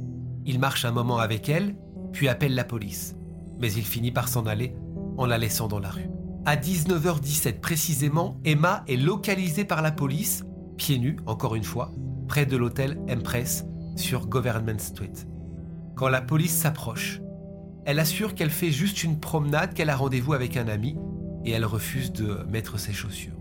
Il 0.47 0.59
marche 0.59 0.87
un 0.87 0.93
moment 0.93 1.19
avec 1.19 1.51
elle, 1.51 1.77
puis 2.15 2.29
appelle 2.29 2.55
la 2.55 2.65
police. 2.65 3.17
Mais 3.61 3.71
il 3.71 3.85
finit 3.85 4.13
par 4.13 4.29
s'en 4.29 4.47
aller 4.47 4.75
en 5.19 5.27
la 5.27 5.37
laissant 5.37 5.69
dans 5.69 5.79
la 5.79 5.91
rue. 5.91 6.09
À 6.47 6.57
19h17 6.57 7.61
précisément, 7.61 8.41
Emma 8.47 8.83
est 8.89 8.97
localisée 8.97 9.67
par 9.67 9.83
la 9.83 9.93
police, 9.93 10.43
pieds 10.79 10.99
nus 10.99 11.19
encore 11.27 11.55
une 11.55 11.65
fois, 11.65 11.93
près 12.29 12.47
de 12.47 12.57
l'hôtel 12.57 12.99
Empress 13.11 13.67
sur 13.95 14.27
Government 14.27 14.79
Street. 14.79 15.13
Quand 15.97 16.09
la 16.09 16.23
police 16.23 16.57
s'approche, 16.57 17.21
elle 17.85 17.99
assure 17.99 18.35
qu'elle 18.35 18.49
fait 18.49 18.71
juste 18.71 19.05
une 19.05 19.21
promenade, 19.21 19.75
qu'elle 19.75 19.91
a 19.91 19.97
rendez-vous 19.97 20.33
avec 20.33 20.57
un 20.57 20.67
ami 20.69 20.97
et 21.45 21.51
elle 21.51 21.67
refuse 21.67 22.11
de 22.11 22.43
mettre 22.49 22.79
ses 22.79 22.95
chaussures. 22.95 23.34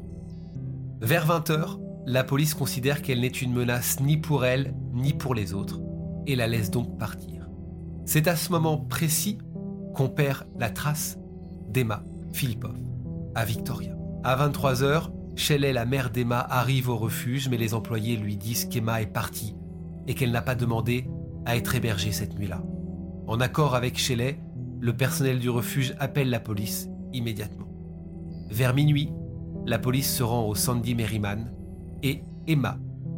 Vers 1.04 1.28
20h, 1.28 1.82
la 2.06 2.24
police 2.24 2.54
considère 2.54 3.02
qu'elle 3.02 3.20
n'est 3.20 3.28
une 3.28 3.52
menace 3.52 4.00
ni 4.00 4.16
pour 4.16 4.46
elle 4.46 4.74
ni 4.94 5.12
pour 5.12 5.36
les 5.36 5.54
autres 5.54 5.82
et 6.28 6.38
la 6.38 6.48
laisse 6.48 6.72
donc 6.72 6.98
partir. 6.98 7.50
C'est 8.06 8.30
à 8.30 8.38
ce 8.38 8.54
moment 8.54 8.78
précis 8.78 9.38
qu'on 9.96 10.08
perd 10.08 10.48
la 10.58 10.70
trace 10.70 11.20
d'Emma 11.68 12.06
Philippov 12.32 12.78
à 13.36 13.44
Victoria. 13.44 13.98
À 14.24 14.48
23h, 14.48 15.10
Shelley, 15.36 15.74
la 15.74 15.86
mère 15.86 16.10
d'Emma, 16.10 16.40
arrive 16.40 16.88
au 16.88 16.96
refuge, 16.96 17.50
mais 17.50 17.58
les 17.58 17.74
employés 17.74 18.16
lui 18.16 18.38
disent 18.38 18.64
qu'Emma 18.64 19.02
est 19.02 19.08
partie 19.08 19.58
et 20.08 20.14
qu'elle 20.14 20.32
n'a 20.32 20.42
pas 20.42 20.56
demandé 20.56 21.10
à 21.46 21.58
être 21.58 21.76
hébergés 21.76 22.14
cette 22.14 22.40
nuit-là. 22.40 22.64
En 23.28 23.42
accord 23.42 23.76
avec 23.76 23.98
Shelley, 23.98 24.40
le 24.80 24.96
personnel 24.96 25.40
du 25.40 25.50
refuge 25.50 25.96
appelle 26.00 26.30
la 26.30 26.40
police 26.40 26.88
immédiatement. 27.12 27.68
Vers 28.50 28.74
minuit, 28.74 29.12
la 29.66 29.80
police 29.80 30.14
se 30.14 30.24
rend 30.24 30.48
au 30.48 30.56
Sandy 30.56 30.96
Merriman 30.96 31.52
et 32.02 32.24
Emma 32.48 32.78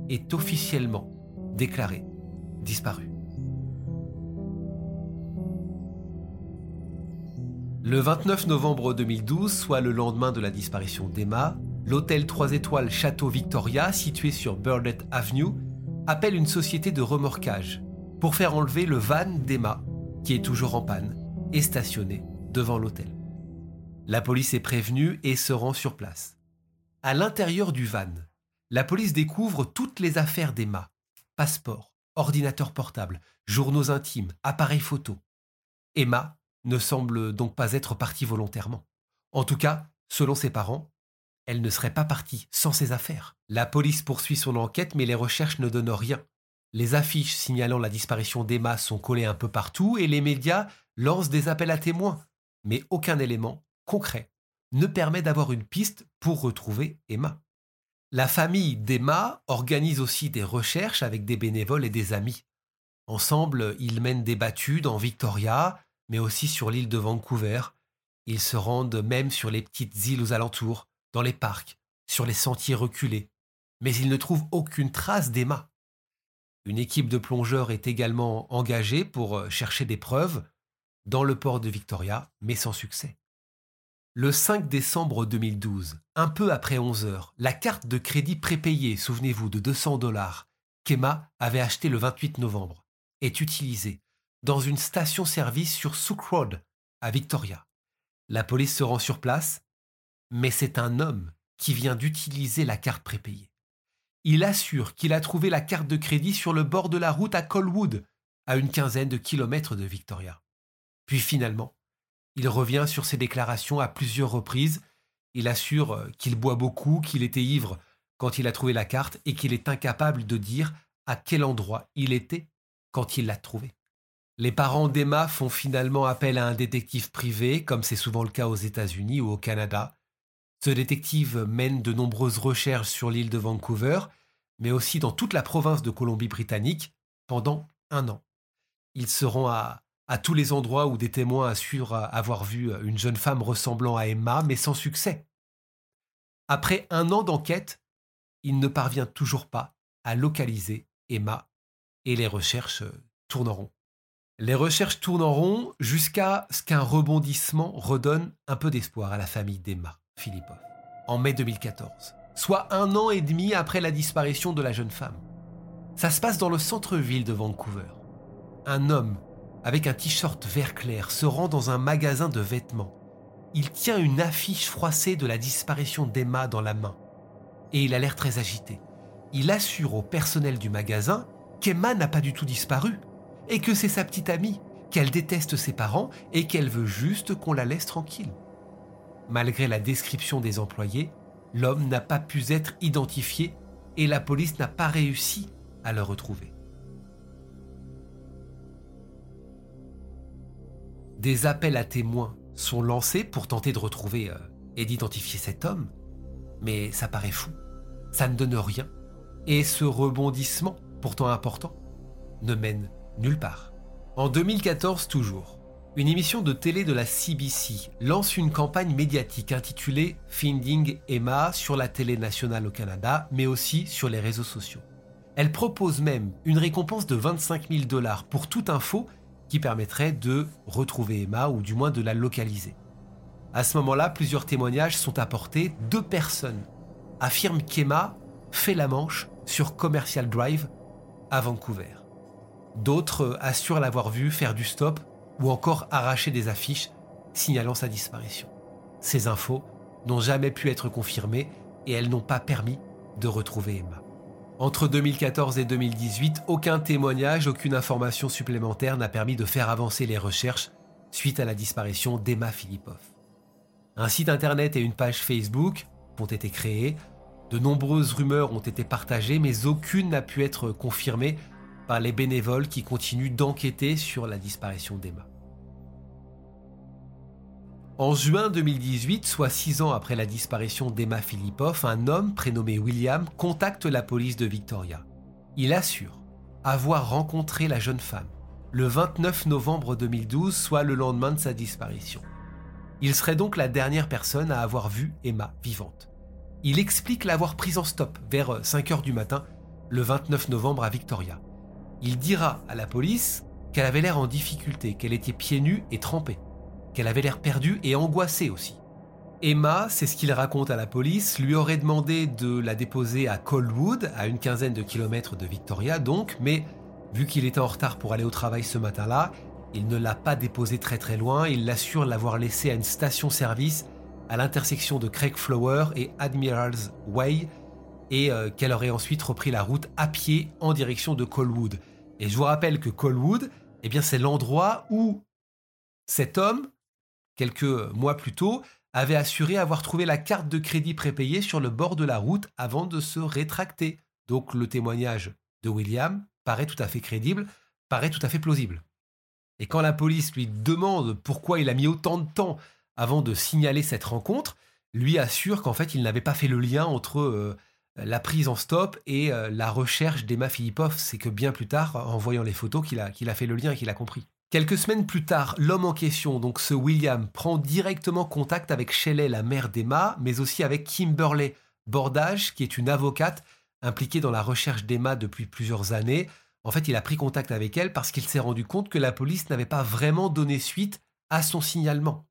est 0.10 0.34
officiellement 0.34 1.12
déclarée 1.56 2.06
disparue. 2.62 3.10
Le 7.84 8.00
29 8.00 8.48
novembre 8.48 8.96
2012, 8.96 9.52
soit 9.54 9.80
le 9.80 9.92
lendemain 9.92 10.32
de 10.32 10.40
la 10.40 10.50
disparition 10.50 11.08
d'Emma, 11.08 11.56
l'hôtel 11.86 12.26
3 12.26 12.54
étoiles 12.54 12.90
Château 12.90 13.30
Victoria, 13.30 13.92
situé 13.92 14.32
sur 14.32 14.58
Burnett 14.58 15.06
Avenue, 15.12 15.54
appelle 16.08 16.34
une 16.34 16.48
société 16.48 16.92
de 16.92 17.04
remorquage 17.04 17.84
pour 18.20 18.34
faire 18.34 18.56
enlever 18.56 18.88
le 18.88 18.98
van 18.98 19.38
d'Emma, 19.46 19.84
qui 20.24 20.34
est 20.34 20.44
toujours 20.44 20.74
en 20.74 20.82
panne, 20.82 21.16
et 21.54 21.62
stationné 21.62 22.24
devant 22.52 22.80
l'hôtel. 22.80 23.16
La 24.08 24.22
police 24.22 24.56
est 24.56 24.60
prévenue 24.60 25.20
et 25.24 25.36
se 25.36 25.54
rend 25.54 25.74
sur 25.74 25.96
place. 25.96 26.35
À 27.06 27.14
l'intérieur 27.14 27.72
du 27.72 27.86
van, 27.86 28.12
la 28.72 28.84
police 28.84 29.14
découvre 29.14 29.64
toutes 29.64 30.00
les 30.00 30.18
affaires 30.18 30.54
d'Emma 30.54 30.92
passeport, 31.36 31.94
ordinateur 32.16 32.74
portable, 32.74 33.22
journaux 33.46 33.92
intimes, 33.92 34.32
appareils 34.42 34.80
photo. 34.80 35.20
Emma 35.94 36.40
ne 36.64 36.80
semble 36.80 37.32
donc 37.32 37.54
pas 37.54 37.74
être 37.74 37.94
partie 37.94 38.26
volontairement. 38.26 38.88
En 39.34 39.44
tout 39.44 39.56
cas, 39.56 39.86
selon 40.10 40.34
ses 40.34 40.50
parents, 40.50 40.92
elle 41.46 41.62
ne 41.62 41.70
serait 41.70 41.94
pas 41.94 42.06
partie 42.06 42.48
sans 42.50 42.74
ses 42.74 42.92
affaires. 42.92 43.38
La 43.50 43.68
police 43.68 44.02
poursuit 44.02 44.36
son 44.36 44.56
enquête, 44.56 44.96
mais 44.96 45.06
les 45.06 45.14
recherches 45.14 45.60
ne 45.60 45.70
donnent 45.70 45.92
rien. 45.92 46.26
Les 46.74 46.96
affiches 46.96 47.36
signalant 47.36 47.78
la 47.78 47.90
disparition 47.90 48.44
d'Emma 48.44 48.80
sont 48.80 48.98
collées 48.98 49.26
un 49.26 49.36
peu 49.36 49.52
partout 49.52 50.00
et 50.00 50.08
les 50.08 50.22
médias 50.22 50.70
lancent 50.96 51.30
des 51.30 51.50
appels 51.50 51.70
à 51.70 51.78
témoins, 51.78 52.26
mais 52.64 52.84
aucun 52.90 53.20
élément 53.20 53.64
concret 53.86 54.32
ne 54.76 54.88
permet 54.88 55.22
d'avoir 55.22 55.54
une 55.54 55.64
piste 55.64 56.06
pour 56.20 56.42
retrouver 56.42 57.00
Emma. 57.08 57.42
La 58.12 58.28
famille 58.28 58.76
d'Emma 58.76 59.42
organise 59.48 60.02
aussi 60.02 60.30
des 60.30 60.44
recherches 60.44 61.02
avec 61.02 61.24
des 61.26 61.38
bénévoles 61.38 61.86
et 61.86 61.90
des 61.90 62.12
amis. 62.12 62.44
Ensemble, 63.08 63.78
ils 63.80 64.02
mènent 64.02 64.24
des 64.24 64.36
battues 64.36 64.82
dans 64.82 64.98
Victoria, 64.98 65.80
mais 66.10 66.20
aussi 66.20 66.48
sur 66.48 66.72
l'île 66.72 66.90
de 66.90 66.98
Vancouver. 66.98 67.62
Ils 68.26 68.42
se 68.42 68.58
rendent 68.58 69.02
même 69.02 69.32
sur 69.32 69.50
les 69.50 69.62
petites 69.62 70.08
îles 70.08 70.22
aux 70.22 70.34
alentours, 70.34 70.90
dans 71.14 71.22
les 71.22 71.34
parcs, 71.34 71.80
sur 72.08 72.26
les 72.26 72.34
sentiers 72.34 72.76
reculés. 72.76 73.30
Mais 73.80 73.96
ils 73.96 74.10
ne 74.10 74.18
trouvent 74.18 74.46
aucune 74.52 74.92
trace 74.92 75.32
d'Emma. 75.32 75.72
Une 76.66 76.80
équipe 76.80 77.08
de 77.08 77.18
plongeurs 77.18 77.72
est 77.72 77.88
également 77.88 78.54
engagée 78.54 79.06
pour 79.06 79.38
euh, 79.38 79.50
chercher 79.50 79.86
des 79.86 79.98
preuves 79.98 80.44
dans 81.06 81.24
le 81.24 81.40
port 81.40 81.62
de 81.62 81.70
Victoria, 81.70 82.30
mais 82.42 82.56
sans 82.56 82.74
succès. 82.74 83.16
Le 84.18 84.32
5 84.32 84.70
décembre 84.70 85.26
2012, 85.26 86.00
un 86.16 86.30
peu 86.30 86.54
après 86.54 86.78
11 86.78 87.04
heures, 87.04 87.34
la 87.38 87.52
carte 87.52 87.86
de 87.86 87.98
crédit 87.98 88.38
prépayée, 88.38 88.96
souvenez-vous, 88.96 89.50
de 89.50 89.60
200 89.60 89.98
dollars, 89.98 90.48
qu'Emma 90.86 91.34
avait 91.38 91.60
achetée 91.60 91.90
le 91.90 91.98
28 91.98 92.38
novembre, 92.38 92.86
est 93.20 93.42
utilisée 93.42 94.02
dans 94.42 94.62
une 94.62 94.78
station-service 94.78 95.76
sur 95.76 95.98
Souk 95.98 96.22
Road, 96.22 96.64
à 97.02 97.12
Victoria. 97.12 97.68
La 98.30 98.46
police 98.46 98.78
se 98.78 98.86
rend 98.86 99.00
sur 99.00 99.20
place, 99.20 99.66
mais 100.32 100.50
c'est 100.50 100.80
un 100.80 101.02
homme 101.02 101.34
qui 101.58 101.74
vient 101.74 101.98
d'utiliser 101.98 102.64
la 102.64 102.78
carte 102.78 103.04
prépayée. 103.04 103.52
Il 104.24 104.46
assure 104.46 104.96
qu'il 104.96 105.12
a 105.12 105.20
trouvé 105.20 105.50
la 105.50 105.60
carte 105.60 105.88
de 105.88 105.98
crédit 105.98 106.34
sur 106.34 106.54
le 106.54 106.64
bord 106.64 106.88
de 106.88 106.98
la 106.98 107.12
route 107.12 107.36
à 107.36 107.42
Colwood, 107.42 108.06
à 108.48 108.56
une 108.56 108.72
quinzaine 108.72 109.10
de 109.10 109.18
kilomètres 109.18 109.76
de 109.76 109.84
Victoria. 109.84 110.42
Puis 111.06 111.20
finalement, 111.20 111.75
il 112.36 112.48
revient 112.48 112.86
sur 112.88 113.06
ses 113.06 113.18
déclarations 113.18 113.80
à 113.80 113.88
plusieurs 113.88 114.32
reprises. 114.32 114.82
Il 115.34 115.48
assure 115.48 115.94
euh, 115.94 116.10
qu'il 116.18 116.36
boit 116.36 116.56
beaucoup, 116.56 117.02
qu'il 117.02 117.24
était 117.24 117.44
ivre 117.44 117.80
quand 118.18 118.38
il 118.38 118.48
a 118.48 118.52
trouvé 118.52 118.74
la 118.74 118.86
carte 118.86 119.20
et 119.26 119.34
qu'il 119.34 119.54
est 119.54 119.70
incapable 119.70 120.26
de 120.26 120.38
dire 120.38 120.74
à 121.06 121.16
quel 121.16 121.44
endroit 121.44 121.90
il 121.96 122.14
était 122.14 122.48
quand 122.92 123.18
il 123.18 123.26
l'a 123.26 123.36
trouvée. 123.36 123.76
Les 124.38 124.52
parents 124.52 124.90
d'Emma 124.90 125.28
font 125.28 125.50
finalement 125.50 126.06
appel 126.06 126.38
à 126.38 126.48
un 126.48 126.54
détective 126.54 127.12
privé, 127.12 127.64
comme 127.64 127.84
c'est 127.84 127.96
souvent 127.96 128.24
le 128.24 128.30
cas 128.30 128.48
aux 128.48 128.56
États-Unis 128.56 129.22
ou 129.22 129.30
au 129.30 129.38
Canada. 129.38 129.98
Ce 130.64 130.70
détective 130.70 131.46
mène 131.48 131.82
de 131.82 131.94
nombreuses 131.94 132.38
recherches 132.38 132.90
sur 132.90 133.12
l'île 133.12 133.30
de 133.30 133.38
Vancouver, 133.38 134.00
mais 134.60 134.72
aussi 134.72 135.00
dans 135.00 135.12
toute 135.12 135.34
la 135.34 135.44
province 135.44 135.82
de 135.82 135.90
Colombie-Britannique, 135.90 136.94
pendant 137.28 137.68
un 137.92 138.10
an. 138.10 138.24
Il 138.94 139.08
se 139.08 139.26
rend 139.26 139.48
à 139.48 139.85
à 140.08 140.18
tous 140.18 140.34
les 140.34 140.54
endroits 140.54 140.88
où 140.88 140.98
des 140.98 141.12
témoins 141.12 141.50
assurent 141.50 141.94
avoir 141.94 142.44
vu 142.44 142.72
une 142.84 142.98
jeune 142.98 143.16
femme 143.16 143.42
ressemblant 143.42 143.98
à 143.98 144.06
Emma, 144.06 144.44
mais 144.44 144.56
sans 144.56 144.74
succès. 144.74 145.26
Après 146.48 146.86
un 146.90 147.12
an 147.12 147.24
d'enquête, 147.24 147.82
il 148.44 148.60
ne 148.60 148.68
parvient 148.68 149.08
toujours 149.08 149.48
pas 149.48 149.76
à 150.04 150.16
localiser 150.16 150.88
Emma 151.10 151.50
et 152.06 152.16
les 152.16 152.28
recherches 152.28 152.84
en 153.34 153.54
rond. 153.54 153.72
Les 154.38 154.56
recherches 154.56 155.00
rond 155.06 155.74
jusqu'à 155.80 156.48
ce 156.52 156.62
qu'un 156.62 156.82
rebondissement 156.82 157.72
redonne 157.72 158.34
un 158.48 158.56
peu 158.56 158.70
d'espoir 158.70 159.12
à 159.12 159.18
la 159.18 159.26
famille 159.26 159.60
d'Emma 159.60 160.00
Philippov, 160.18 160.58
en 161.08 161.18
mai 161.18 161.34
2014, 161.34 162.16
soit 162.36 162.74
un 162.74 162.96
an 162.96 163.10
et 163.10 163.22
demi 163.22 163.54
après 163.54 163.82
la 163.82 163.92
disparition 163.92 164.54
de 164.54 164.62
la 164.62 164.72
jeune 164.72 164.92
femme. 164.92 165.18
Ça 165.96 166.10
se 166.10 166.20
passe 166.20 166.38
dans 166.38 166.50
le 166.50 166.58
centre-ville 166.58 167.24
de 167.24 167.34
Vancouver. 167.34 167.88
Un 168.66 168.90
homme 168.90 169.18
avec 169.66 169.88
un 169.88 169.94
t-shirt 169.94 170.46
vert 170.46 170.76
clair, 170.76 171.10
se 171.10 171.26
rend 171.26 171.48
dans 171.48 171.72
un 171.72 171.80
magasin 171.80 172.30
de 172.30 172.40
vêtements. 172.40 172.94
Il 173.56 173.72
tient 173.72 173.98
une 173.98 174.22
affiche 174.22 174.68
froissée 174.70 175.16
de 175.16 175.26
la 175.26 175.40
disparition 175.40 176.06
d'Emma 176.06 176.48
dans 176.48 176.62
la 176.62 176.76
main. 176.76 176.96
Et 177.74 177.84
il 177.84 177.96
a 177.96 178.00
l'air 178.00 178.16
très 178.16 178.38
agité. 178.38 178.80
Il 179.34 179.50
assure 179.50 179.96
au 179.96 180.04
personnel 180.04 180.60
du 180.60 180.70
magasin 180.70 181.28
qu'Emma 181.62 181.96
n'a 181.96 182.08
pas 182.08 182.22
du 182.22 182.32
tout 182.32 182.46
disparu, 182.46 183.00
et 183.50 183.60
que 183.60 183.74
c'est 183.74 183.90
sa 183.90 184.06
petite 184.06 184.30
amie, 184.30 184.62
qu'elle 184.92 185.10
déteste 185.10 185.56
ses 185.56 185.74
parents 185.74 186.12
et 186.32 186.46
qu'elle 186.46 186.70
veut 186.70 186.86
juste 186.86 187.34
qu'on 187.34 187.54
la 187.54 187.66
laisse 187.66 187.88
tranquille. 187.88 188.32
Malgré 189.30 189.68
la 189.68 189.80
description 189.80 190.42
des 190.42 190.60
employés, 190.60 191.10
l'homme 191.56 191.88
n'a 191.88 192.02
pas 192.02 192.20
pu 192.20 192.44
être 192.50 192.76
identifié 192.82 193.56
et 193.98 194.06
la 194.06 194.20
police 194.20 194.60
n'a 194.60 194.68
pas 194.68 194.88
réussi 194.88 195.50
à 195.84 195.92
le 195.92 196.04
retrouver. 196.04 196.55
Des 201.26 201.48
appels 201.48 201.76
à 201.76 201.84
témoins 201.84 202.36
sont 202.54 202.84
lancés 202.84 203.24
pour 203.24 203.48
tenter 203.48 203.74
de 203.74 203.80
retrouver 203.80 204.30
euh, 204.30 204.38
et 204.78 204.86
d'identifier 204.86 205.40
cet 205.40 205.66
homme, 205.66 205.88
mais 206.62 206.92
ça 206.92 207.08
paraît 207.08 207.32
fou, 207.32 207.50
ça 208.12 208.28
ne 208.28 208.36
donne 208.36 208.56
rien, 208.56 208.88
et 209.48 209.64
ce 209.64 209.86
rebondissement, 209.86 210.76
pourtant 211.02 211.26
important, 211.26 211.76
ne 212.44 212.54
mène 212.54 212.92
nulle 213.18 213.40
part. 213.40 213.74
En 214.18 214.30
2014 214.30 215.08
toujours, 215.08 215.58
une 215.96 216.10
émission 216.10 216.44
de 216.44 216.54
télé 216.54 216.84
de 216.84 216.94
la 216.94 217.08
CBC 217.08 217.90
lance 218.02 218.38
une 218.38 218.52
campagne 218.52 218.94
médiatique 218.94 219.52
intitulée 219.52 220.18
Finding 220.28 221.00
Emma 221.08 221.54
sur 221.54 221.76
la 221.76 221.88
télé 221.88 222.18
nationale 222.18 222.68
au 222.68 222.72
Canada, 222.72 223.28
mais 223.32 223.48
aussi 223.48 223.88
sur 223.88 224.10
les 224.10 224.20
réseaux 224.20 224.44
sociaux. 224.44 224.82
Elle 225.36 225.52
propose 225.52 226.02
même 226.02 226.34
une 226.46 226.60
récompense 226.60 227.08
de 227.08 227.16
25 227.16 227.70
000 227.72 227.86
dollars 227.86 228.26
pour 228.26 228.48
toute 228.48 228.70
info 228.70 229.08
qui 229.50 229.60
permettrait 229.60 230.12
de 230.12 230.48
retrouver 230.68 231.24
Emma 231.24 231.50
ou 231.50 231.62
du 231.62 231.74
moins 231.74 231.92
de 231.92 232.02
la 232.02 232.14
localiser. 232.14 232.76
À 233.54 233.64
ce 233.64 233.78
moment-là, 233.78 234.10
plusieurs 234.10 234.46
témoignages 234.46 234.98
sont 234.98 235.18
apportés. 235.20 235.74
Deux 235.90 236.02
personnes 236.02 236.64
affirment 237.20 237.62
qu'Emma 237.62 238.18
fait 238.52 238.74
la 238.74 238.88
manche 238.88 239.30
sur 239.46 239.76
Commercial 239.76 240.30
Drive 240.30 240.68
à 241.32 241.42
Vancouver. 241.42 241.96
D'autres 242.76 243.38
assurent 243.40 243.80
l'avoir 243.80 244.10
vue 244.10 244.32
faire 244.32 244.54
du 244.54 244.64
stop 244.64 245.00
ou 245.40 245.50
encore 245.50 245.88
arracher 245.92 246.32
des 246.32 246.48
affiches 246.48 246.92
signalant 247.34 247.76
sa 247.76 247.88
disparition. 247.88 248.50
Ces 249.00 249.28
infos 249.28 249.64
n'ont 250.06 250.20
jamais 250.20 250.52
pu 250.52 250.70
être 250.70 250.90
confirmées 250.90 251.50
et 251.86 251.94
elles 251.94 252.10
n'ont 252.10 252.22
pas 252.22 252.40
permis 252.40 252.80
de 253.20 253.28
retrouver 253.28 253.78
Emma. 253.78 254.05
Entre 254.58 254.88
2014 254.88 255.60
et 255.60 255.66
2018, 255.66 256.44
aucun 256.48 256.80
témoignage, 256.80 257.48
aucune 257.48 257.76
information 257.76 258.30
supplémentaire 258.30 258.96
n'a 258.96 259.10
permis 259.10 259.36
de 259.36 259.44
faire 259.44 259.70
avancer 259.70 260.06
les 260.06 260.18
recherches 260.18 260.72
suite 261.12 261.42
à 261.42 261.46
la 261.46 261.54
disparition 261.54 262.18
d'Emma 262.18 262.52
Philippov. 262.52 263.00
Un 263.98 264.08
site 264.08 264.30
internet 264.30 264.78
et 264.78 264.80
une 264.80 264.94
page 264.94 265.18
Facebook 265.18 265.88
ont 266.22 266.26
été 266.26 266.50
créés, 266.50 266.96
de 267.50 267.60
nombreuses 267.60 268.14
rumeurs 268.14 268.54
ont 268.54 268.60
été 268.60 268.86
partagées, 268.86 269.40
mais 269.40 269.66
aucune 269.66 270.10
n'a 270.10 270.22
pu 270.22 270.44
être 270.44 270.72
confirmée 270.72 271.38
par 271.88 272.00
les 272.00 272.14
bénévoles 272.14 272.70
qui 272.70 272.84
continuent 272.84 273.36
d'enquêter 273.36 273.98
sur 273.98 274.26
la 274.26 274.38
disparition 274.38 274.96
d'Emma. 274.96 275.28
En 277.98 278.14
juin 278.14 278.50
2018, 278.50 279.26
soit 279.26 279.50
six 279.50 279.82
ans 279.82 279.94
après 279.94 280.18
la 280.18 280.26
disparition 280.26 280.92
d'Emma 280.92 281.22
Philippov, 281.22 281.86
un 281.86 282.08
homme 282.08 282.36
prénommé 282.36 282.78
William 282.78 283.26
contacte 283.38 283.86
la 283.86 284.02
police 284.02 284.36
de 284.36 284.46
Victoria. 284.46 285.06
Il 285.56 285.72
assure 285.72 286.20
avoir 286.66 287.10
rencontré 287.10 287.70
la 287.70 287.80
jeune 287.80 288.02
femme 288.02 288.28
le 288.74 288.86
29 288.86 289.46
novembre 289.46 289.96
2012, 289.96 290.54
soit 290.54 290.84
le 290.84 290.96
lendemain 290.96 291.32
de 291.32 291.40
sa 291.40 291.54
disparition. 291.54 292.20
Il 293.00 293.16
serait 293.16 293.38
donc 293.38 293.56
la 293.56 293.70
dernière 293.70 294.10
personne 294.10 294.52
à 294.52 294.60
avoir 294.60 294.90
vu 294.90 295.14
Emma 295.24 295.54
vivante. 295.64 296.10
Il 296.64 296.80
explique 296.80 297.24
l'avoir 297.24 297.56
prise 297.56 297.78
en 297.78 297.86
stop 297.86 298.20
vers 298.30 298.60
5 298.62 298.90
h 298.90 299.02
du 299.04 299.14
matin, 299.14 299.46
le 299.88 300.02
29 300.02 300.50
novembre 300.50 300.84
à 300.84 300.90
Victoria. 300.90 301.40
Il 302.02 302.18
dira 302.18 302.62
à 302.68 302.76
la 302.76 302.88
police 302.88 303.46
qu'elle 303.72 303.86
avait 303.86 304.02
l'air 304.02 304.18
en 304.18 304.28
difficulté, 304.28 304.96
qu'elle 304.96 305.14
était 305.14 305.32
pieds 305.32 305.62
nus 305.62 305.86
et 305.92 306.00
trempée, 306.02 306.40
qu'elle 306.96 307.08
avait 307.08 307.22
l'air 307.22 307.38
perdue 307.38 307.80
et 307.84 307.96
angoissée 307.96 308.50
aussi. 308.50 308.76
Emma, 309.44 309.88
c'est 309.90 310.08
ce 310.08 310.16
qu'il 310.16 310.32
raconte 310.32 310.72
à 310.72 310.76
la 310.76 310.88
police, 310.88 311.38
lui 311.38 311.54
aurait 311.54 311.78
demandé 311.78 312.26
de 312.26 312.58
la 312.58 312.74
déposer 312.74 313.28
à 313.28 313.38
Colwood, 313.38 314.12
à 314.16 314.26
une 314.26 314.40
quinzaine 314.40 314.74
de 314.74 314.82
kilomètres 314.82 315.36
de 315.36 315.46
Victoria 315.46 316.00
donc, 316.00 316.38
mais 316.40 316.66
vu 317.14 317.28
qu'il 317.28 317.46
était 317.46 317.60
en 317.60 317.68
retard 317.68 317.98
pour 317.98 318.14
aller 318.14 318.24
au 318.24 318.32
travail 318.32 318.64
ce 318.64 318.80
matin-là, 318.80 319.32
il 319.74 319.88
ne 319.88 319.98
l'a 319.98 320.16
pas 320.16 320.36
déposée 320.36 320.80
très 320.80 320.98
très 320.98 321.18
loin, 321.18 321.48
il 321.48 321.66
l'assure 321.66 322.06
l'avoir 322.06 322.40
laissée 322.40 322.72
à 322.72 322.74
une 322.74 322.84
station-service 322.84 323.86
à 324.30 324.38
l'intersection 324.38 324.98
de 324.98 325.08
Craig 325.08 325.36
Flower 325.36 325.88
et 325.96 326.10
Admiral's 326.18 326.92
Way, 327.08 327.48
et 328.12 328.32
euh, 328.32 328.50
qu'elle 328.50 328.72
aurait 328.72 328.90
ensuite 328.90 329.22
repris 329.22 329.52
la 329.52 329.64
route 329.64 329.90
à 329.98 330.08
pied 330.08 330.50
en 330.60 330.74
direction 330.74 331.14
de 331.14 331.26
Colwood. 331.26 331.76
Et 332.20 332.30
je 332.30 332.38
vous 332.38 332.44
rappelle 332.44 332.80
que 332.80 332.90
Colwood, 332.90 333.50
eh 333.84 333.90
bien 333.90 334.02
c'est 334.02 334.18
l'endroit 334.18 334.86
où 334.90 335.22
cet 336.06 336.38
homme, 336.38 336.68
quelques 337.36 337.64
mois 337.64 338.18
plus 338.18 338.34
tôt, 338.34 338.64
avait 338.94 339.16
assuré 339.16 339.58
avoir 339.58 339.82
trouvé 339.82 340.06
la 340.06 340.18
carte 340.18 340.48
de 340.48 340.58
crédit 340.58 340.94
prépayée 340.94 341.42
sur 341.42 341.60
le 341.60 341.70
bord 341.70 341.96
de 341.96 342.06
la 342.06 342.18
route 342.18 342.48
avant 342.58 342.86
de 342.86 343.02
se 343.02 343.20
rétracter. 343.20 344.00
Donc 344.28 344.54
le 344.54 344.68
témoignage 344.68 345.34
de 345.64 345.70
William 345.70 346.26
paraît 346.46 346.66
tout 346.66 346.82
à 346.82 346.88
fait 346.88 347.02
crédible, 347.02 347.48
paraît 347.90 348.10
tout 348.10 348.22
à 348.22 348.30
fait 348.30 348.40
plausible. 348.40 348.82
Et 349.60 349.68
quand 349.68 349.82
la 349.82 349.94
police 349.94 350.34
lui 350.34 350.48
demande 350.48 351.14
pourquoi 351.14 351.60
il 351.60 351.70
a 351.70 351.74
mis 351.74 351.88
autant 351.88 352.18
de 352.18 352.32
temps 352.32 352.58
avant 352.96 353.22
de 353.22 353.34
signaler 353.34 353.84
cette 353.84 354.04
rencontre, 354.06 354.56
lui 354.94 355.20
assure 355.20 355.62
qu'en 355.62 355.74
fait 355.74 355.94
il 355.94 356.02
n'avait 356.02 356.22
pas 356.22 356.34
fait 356.34 356.48
le 356.48 356.60
lien 356.60 356.86
entre 356.86 357.20
euh, 357.20 357.58
la 357.98 358.20
prise 358.20 358.48
en 358.48 358.56
stop 358.56 358.98
et 359.08 359.32
euh, 359.32 359.50
la 359.50 359.72
recherche 359.72 360.26
d'Emma 360.26 360.50
Filipov. 360.50 360.96
C'est 360.98 361.18
que 361.18 361.30
bien 361.30 361.52
plus 361.52 361.68
tard, 361.68 361.96
en 361.96 362.18
voyant 362.18 362.44
les 362.44 362.54
photos, 362.54 362.86
qu'il 362.88 363.00
a, 363.00 363.12
qu'il 363.12 363.30
a 363.30 363.36
fait 363.36 363.46
le 363.46 363.56
lien 363.56 363.72
et 363.72 363.76
qu'il 363.76 363.90
a 363.90 363.94
compris. 363.94 364.26
Quelques 364.52 364.78
semaines 364.78 365.08
plus 365.08 365.26
tard, 365.26 365.56
l'homme 365.58 365.86
en 365.86 365.94
question, 365.94 366.40
donc 366.40 366.60
ce 366.60 366.74
William, 366.74 367.28
prend 367.28 367.58
directement 367.58 368.26
contact 368.26 368.70
avec 368.70 368.92
Shelley, 368.92 369.28
la 369.28 369.44
mère 369.44 369.70
d'Emma, 369.70 370.18
mais 370.22 370.40
aussi 370.40 370.64
avec 370.64 370.86
Kimberley 370.86 371.56
Bordage, 371.88 372.54
qui 372.54 372.64
est 372.64 372.78
une 372.78 372.88
avocate 372.88 373.44
impliquée 373.82 374.22
dans 374.22 374.32
la 374.32 374.44
recherche 374.44 374.86
d'Emma 374.86 375.16
depuis 375.16 375.48
plusieurs 375.48 375.94
années. 375.94 376.30
En 376.64 376.72
fait, 376.72 376.88
il 376.88 376.96
a 376.96 377.02
pris 377.02 377.18
contact 377.18 377.52
avec 377.52 377.76
elle 377.76 377.92
parce 377.92 378.12
qu'il 378.12 378.24
s'est 378.24 378.40
rendu 378.40 378.66
compte 378.66 378.90
que 378.90 379.00
la 379.00 379.12
police 379.12 379.50
n'avait 379.50 379.66
pas 379.66 379.84
vraiment 379.84 380.30
donné 380.30 380.60
suite 380.60 381.02
à 381.30 381.42
son 381.42 381.60
signalement. 381.60 382.28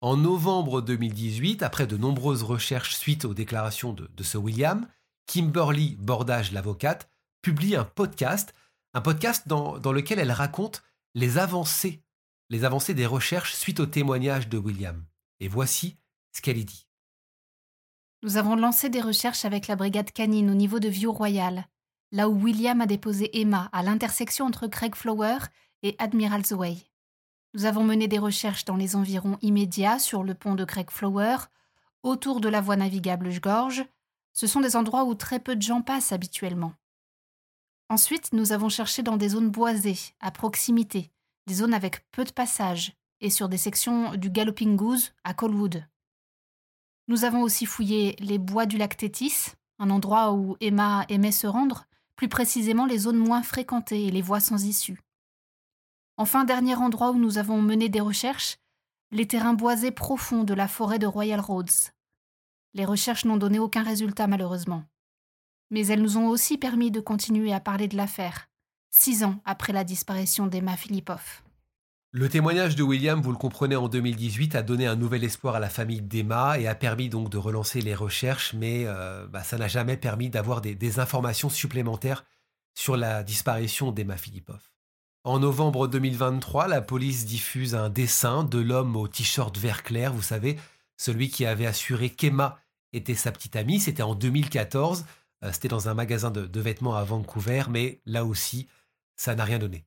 En 0.00 0.16
novembre 0.16 0.82
2018, 0.82 1.62
après 1.62 1.86
de 1.86 1.96
nombreuses 1.96 2.42
recherches 2.42 2.94
suite 2.94 3.24
aux 3.24 3.34
déclarations 3.34 3.92
de, 3.92 4.22
ce 4.22 4.38
William, 4.38 4.86
Kimberly 5.26 5.96
Bordage, 5.98 6.52
l'avocate, 6.52 7.10
publie 7.42 7.74
un 7.74 7.84
podcast, 7.84 8.54
un 8.92 9.00
podcast 9.00 9.48
dans 9.48 9.92
lequel 9.92 10.18
elle 10.18 10.32
raconte 10.32 10.82
les 11.14 11.38
avancées, 11.38 12.02
les 12.50 12.64
avancées 12.64 12.94
des 12.94 13.06
recherches 13.06 13.54
suite 13.54 13.80
au 13.80 13.86
témoignage 13.86 14.48
de 14.48 14.58
William. 14.58 15.04
Et 15.40 15.48
voici 15.48 15.96
ce 16.32 16.40
qu'elle 16.40 16.58
y 16.58 16.64
dit. 16.64 16.88
Nous 18.22 18.36
avons 18.36 18.56
lancé 18.56 18.88
des 18.88 19.00
recherches 19.00 19.44
avec 19.44 19.68
la 19.68 19.76
brigade 19.76 20.10
canine 20.10 20.50
au 20.50 20.54
niveau 20.54 20.80
de 20.80 20.88
View 20.88 21.12
Royal, 21.12 21.68
là 22.10 22.28
où 22.28 22.40
William 22.40 22.80
a 22.80 22.86
déposé 22.86 23.38
Emma 23.40 23.68
à 23.72 23.82
l'intersection 23.82 24.46
entre 24.46 24.66
Craig 24.66 24.94
Flower 24.94 25.38
et 25.82 25.94
Admiral's 25.98 26.52
Way. 26.52 26.78
Nous 27.52 27.66
avons 27.66 27.84
mené 27.84 28.08
des 28.08 28.18
recherches 28.18 28.64
dans 28.64 28.76
les 28.76 28.96
environs 28.96 29.38
immédiats 29.42 30.00
sur 30.00 30.24
le 30.24 30.34
pont 30.34 30.54
de 30.54 30.64
Craig 30.64 30.90
Flower, 30.90 31.36
autour 32.02 32.40
de 32.40 32.48
la 32.48 32.60
voie 32.60 32.76
navigable 32.76 33.30
Gorge. 33.40 33.84
Ce 34.32 34.48
sont 34.48 34.60
des 34.60 34.74
endroits 34.74 35.04
où 35.04 35.14
très 35.14 35.38
peu 35.38 35.54
de 35.54 35.62
gens 35.62 35.82
passent 35.82 36.10
habituellement. 36.10 36.72
Ensuite, 37.94 38.32
nous 38.32 38.50
avons 38.50 38.68
cherché 38.68 39.04
dans 39.04 39.16
des 39.16 39.28
zones 39.28 39.50
boisées, 39.50 39.96
à 40.18 40.32
proximité, 40.32 41.12
des 41.46 41.54
zones 41.54 41.72
avec 41.72 42.04
peu 42.10 42.24
de 42.24 42.32
passages, 42.32 42.92
et 43.20 43.30
sur 43.30 43.48
des 43.48 43.56
sections 43.56 44.16
du 44.16 44.30
Galloping 44.30 44.74
Goose 44.74 45.12
à 45.22 45.32
Colwood. 45.32 45.86
Nous 47.06 47.24
avons 47.24 47.42
aussi 47.42 47.66
fouillé 47.66 48.16
les 48.18 48.38
bois 48.38 48.66
du 48.66 48.78
lac 48.78 48.96
Tétis, 48.96 49.52
un 49.78 49.90
endroit 49.90 50.32
où 50.32 50.56
Emma 50.60 51.06
aimait 51.08 51.30
se 51.30 51.46
rendre, 51.46 51.84
plus 52.16 52.26
précisément 52.26 52.84
les 52.84 52.98
zones 52.98 53.16
moins 53.16 53.44
fréquentées 53.44 54.06
et 54.06 54.10
les 54.10 54.22
voies 54.22 54.40
sans 54.40 54.64
issue. 54.64 55.00
Enfin, 56.16 56.42
dernier 56.42 56.74
endroit 56.74 57.12
où 57.12 57.18
nous 57.20 57.38
avons 57.38 57.62
mené 57.62 57.88
des 57.88 58.00
recherches, 58.00 58.56
les 59.12 59.28
terrains 59.28 59.54
boisés 59.54 59.92
profonds 59.92 60.42
de 60.42 60.54
la 60.54 60.66
forêt 60.66 60.98
de 60.98 61.06
Royal 61.06 61.38
Roads. 61.38 61.92
Les 62.72 62.86
recherches 62.86 63.24
n'ont 63.24 63.36
donné 63.36 63.60
aucun 63.60 63.84
résultat 63.84 64.26
malheureusement 64.26 64.82
mais 65.74 65.88
elles 65.88 66.00
nous 66.00 66.16
ont 66.16 66.28
aussi 66.28 66.56
permis 66.56 66.92
de 66.92 67.00
continuer 67.00 67.52
à 67.52 67.58
parler 67.58 67.88
de 67.88 67.96
l'affaire, 67.96 68.48
six 68.92 69.24
ans 69.24 69.40
après 69.44 69.72
la 69.72 69.82
disparition 69.82 70.46
d'Emma 70.46 70.76
Filipov. 70.76 71.42
Le 72.12 72.28
témoignage 72.28 72.76
de 72.76 72.84
William, 72.84 73.20
vous 73.20 73.32
le 73.32 73.36
comprenez, 73.36 73.74
en 73.74 73.88
2018 73.88 74.54
a 74.54 74.62
donné 74.62 74.86
un 74.86 74.94
nouvel 74.94 75.24
espoir 75.24 75.56
à 75.56 75.58
la 75.58 75.68
famille 75.68 76.00
d'Emma 76.00 76.60
et 76.60 76.68
a 76.68 76.76
permis 76.76 77.08
donc 77.08 77.28
de 77.28 77.38
relancer 77.38 77.80
les 77.80 77.96
recherches, 77.96 78.54
mais 78.54 78.84
euh, 78.86 79.26
bah, 79.26 79.42
ça 79.42 79.58
n'a 79.58 79.66
jamais 79.66 79.96
permis 79.96 80.30
d'avoir 80.30 80.60
des, 80.60 81.00
informations 81.00 81.48
supplémentaires 81.48 82.24
sur 82.76 82.96
la 82.96 83.24
disparition 83.24 83.90
d'Emma 83.90 84.16
Filipov. 84.16 84.60
En 85.24 85.40
novembre 85.40 85.88
2023, 85.88 86.68
la 86.68 86.82
police 86.82 87.26
diffuse 87.26 87.74
un 87.74 87.90
dessin 87.90 88.44
de 88.44 88.60
l'homme 88.60 88.94
au 88.94 89.08
t-shirt 89.08 89.58
vert 89.58 89.82
clair, 89.82 90.12
vous 90.12 90.22
savez, 90.22 90.56
celui 90.96 91.30
qui 91.30 91.44
avait 91.44 91.66
assuré 91.66 92.10
qu'Emma 92.10 92.60
était 92.92 93.16
sa 93.16 93.32
petite 93.32 93.56
amie, 93.56 93.80
c'était 93.80 94.04
en 94.04 94.14
2014. 94.14 95.04
Euh, 95.44 95.52
c'était 95.52 95.68
dans 95.68 95.88
un 95.88 95.94
magasin 95.94 96.30
de, 96.30 96.60
vêtements 96.60 96.96
à 96.96 97.04
Vancouver, 97.04 97.64
mais 97.68 98.00
là 98.06 98.24
aussi, 98.24 98.68
ça 99.16 99.34
n'a 99.34 99.44
rien 99.44 99.58
donné. 99.58 99.84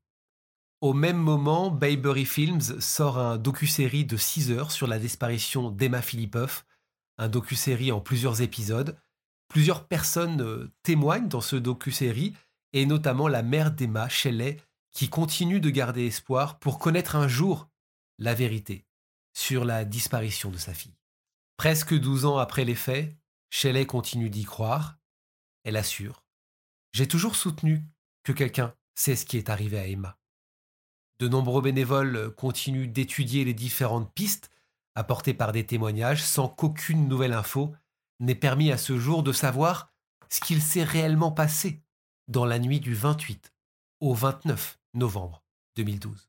Au 0.81 0.93
même 0.93 1.17
moment, 1.17 1.71
Baybury 1.71 2.25
Films 2.25 2.79
sort 2.79 3.17
un 3.17 3.37
docu-série 3.37 4.05
de 4.05 4.15
6 4.15 4.51
heures 4.51 4.71
sur 4.71 4.87
la 4.87 4.99
disparition 4.99 5.71
d'Emma 5.71 6.01
Filipov, 6.01 6.63
un 7.17 7.29
docu-série 7.29 7.91
en 7.91 7.99
plusieurs 7.99 8.41
épisodes. 8.41 8.95
Plusieurs 9.47 9.87
personnes 9.87 10.41
euh, 10.41 10.71
témoignent 10.83 11.27
dans 11.27 11.41
ce 11.41 11.55
docu-série, 11.55 12.35
et 12.73 12.85
notamment 12.85 13.27
la 13.27 13.41
mère 13.41 13.71
d'Emma, 13.71 14.07
Shelley, 14.09 14.57
qui 14.91 15.09
continue 15.09 15.59
de 15.59 15.69
garder 15.69 16.05
espoir 16.05 16.59
pour 16.59 16.77
connaître 16.79 17.15
un 17.15 17.27
jour 17.27 17.69
la 18.19 18.33
vérité 18.33 18.85
sur 19.33 19.65
la 19.65 19.85
disparition 19.85 20.51
de 20.51 20.57
sa 20.57 20.73
fille. 20.73 20.97
Presque 21.55 21.97
12 21.97 22.25
ans 22.25 22.37
après 22.37 22.65
les 22.65 22.75
faits, 22.75 23.15
Shelley 23.49 23.85
continue 23.85 24.29
d'y 24.29 24.43
croire, 24.43 24.97
elle 25.67 25.75
assure 25.75 26.23
J'ai 26.93 27.09
toujours 27.09 27.35
soutenu 27.35 27.83
que 28.23 28.31
quelqu'un 28.31 28.73
sait 28.95 29.17
ce 29.17 29.25
qui 29.25 29.37
est 29.37 29.49
arrivé 29.49 29.77
à 29.77 29.85
Emma. 29.85 30.17
De 31.19 31.27
nombreux 31.27 31.61
bénévoles 31.61 32.33
continuent 32.35 32.87
d'étudier 32.87 33.43
les 33.43 33.53
différentes 33.53 34.13
pistes 34.13 34.49
apportées 34.95 35.33
par 35.33 35.51
des 35.51 35.65
témoignages 35.65 36.23
sans 36.23 36.47
qu'aucune 36.47 37.09
nouvelle 37.09 37.33
info 37.33 37.75
n'ait 38.21 38.33
permis 38.33 38.71
à 38.71 38.77
ce 38.77 38.97
jour 38.97 39.23
de 39.23 39.33
savoir 39.33 39.93
ce 40.29 40.39
qu'il 40.39 40.61
s'est 40.61 40.85
réellement 40.85 41.33
passé 41.33 41.83
dans 42.29 42.45
la 42.45 42.59
nuit 42.59 42.79
du 42.79 42.95
28 42.95 43.53
au 43.99 44.13
29 44.13 44.79
novembre 44.93 45.43
2012. 45.75 46.26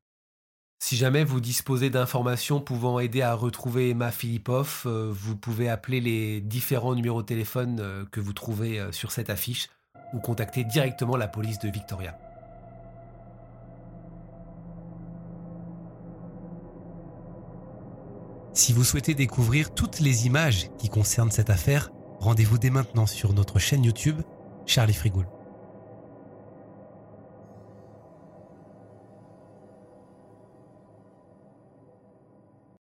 Si 0.81 0.97
jamais 0.97 1.25
vous 1.25 1.41
disposez 1.41 1.91
d'informations 1.91 2.61
pouvant 2.61 3.01
aider 3.01 3.21
à 3.21 3.35
retrouver 3.35 3.91
Emma 3.91 4.13
Filipov, 4.13 4.85
euh, 4.87 5.11
vous 5.13 5.37
pouvez 5.37 5.69
appeler 5.69 6.01
les 6.01 6.41
différents 6.41 6.95
numéros 6.95 7.21
de 7.23 7.27
téléphone 7.27 7.81
euh, 7.81 8.05
que 8.13 8.21
vous 8.21 8.33
trouvez 8.33 8.79
euh, 8.79 8.93
sur 8.93 9.11
cette 9.11 9.29
affiche 9.29 9.69
ou 10.15 10.21
contacter 10.21 10.63
directement 10.63 11.17
la 11.17 11.27
police 11.27 11.59
de 11.59 11.69
Victoria. 11.69 12.17
Si 18.55 18.73
vous 18.73 18.85
souhaitez 18.85 19.15
découvrir 19.15 19.75
toutes 19.75 19.99
les 19.99 20.27
images 20.27 20.71
qui 20.79 20.89
concernent 20.89 21.31
cette 21.31 21.51
affaire, 21.51 21.91
rendez-vous 22.21 22.59
dès 22.59 22.71
maintenant 22.71 23.07
sur 23.07 23.33
notre 23.33 23.59
chaîne 23.59 23.85
YouTube 23.85 24.21
Charlie 24.65 24.95
Frigoul. 24.95 25.27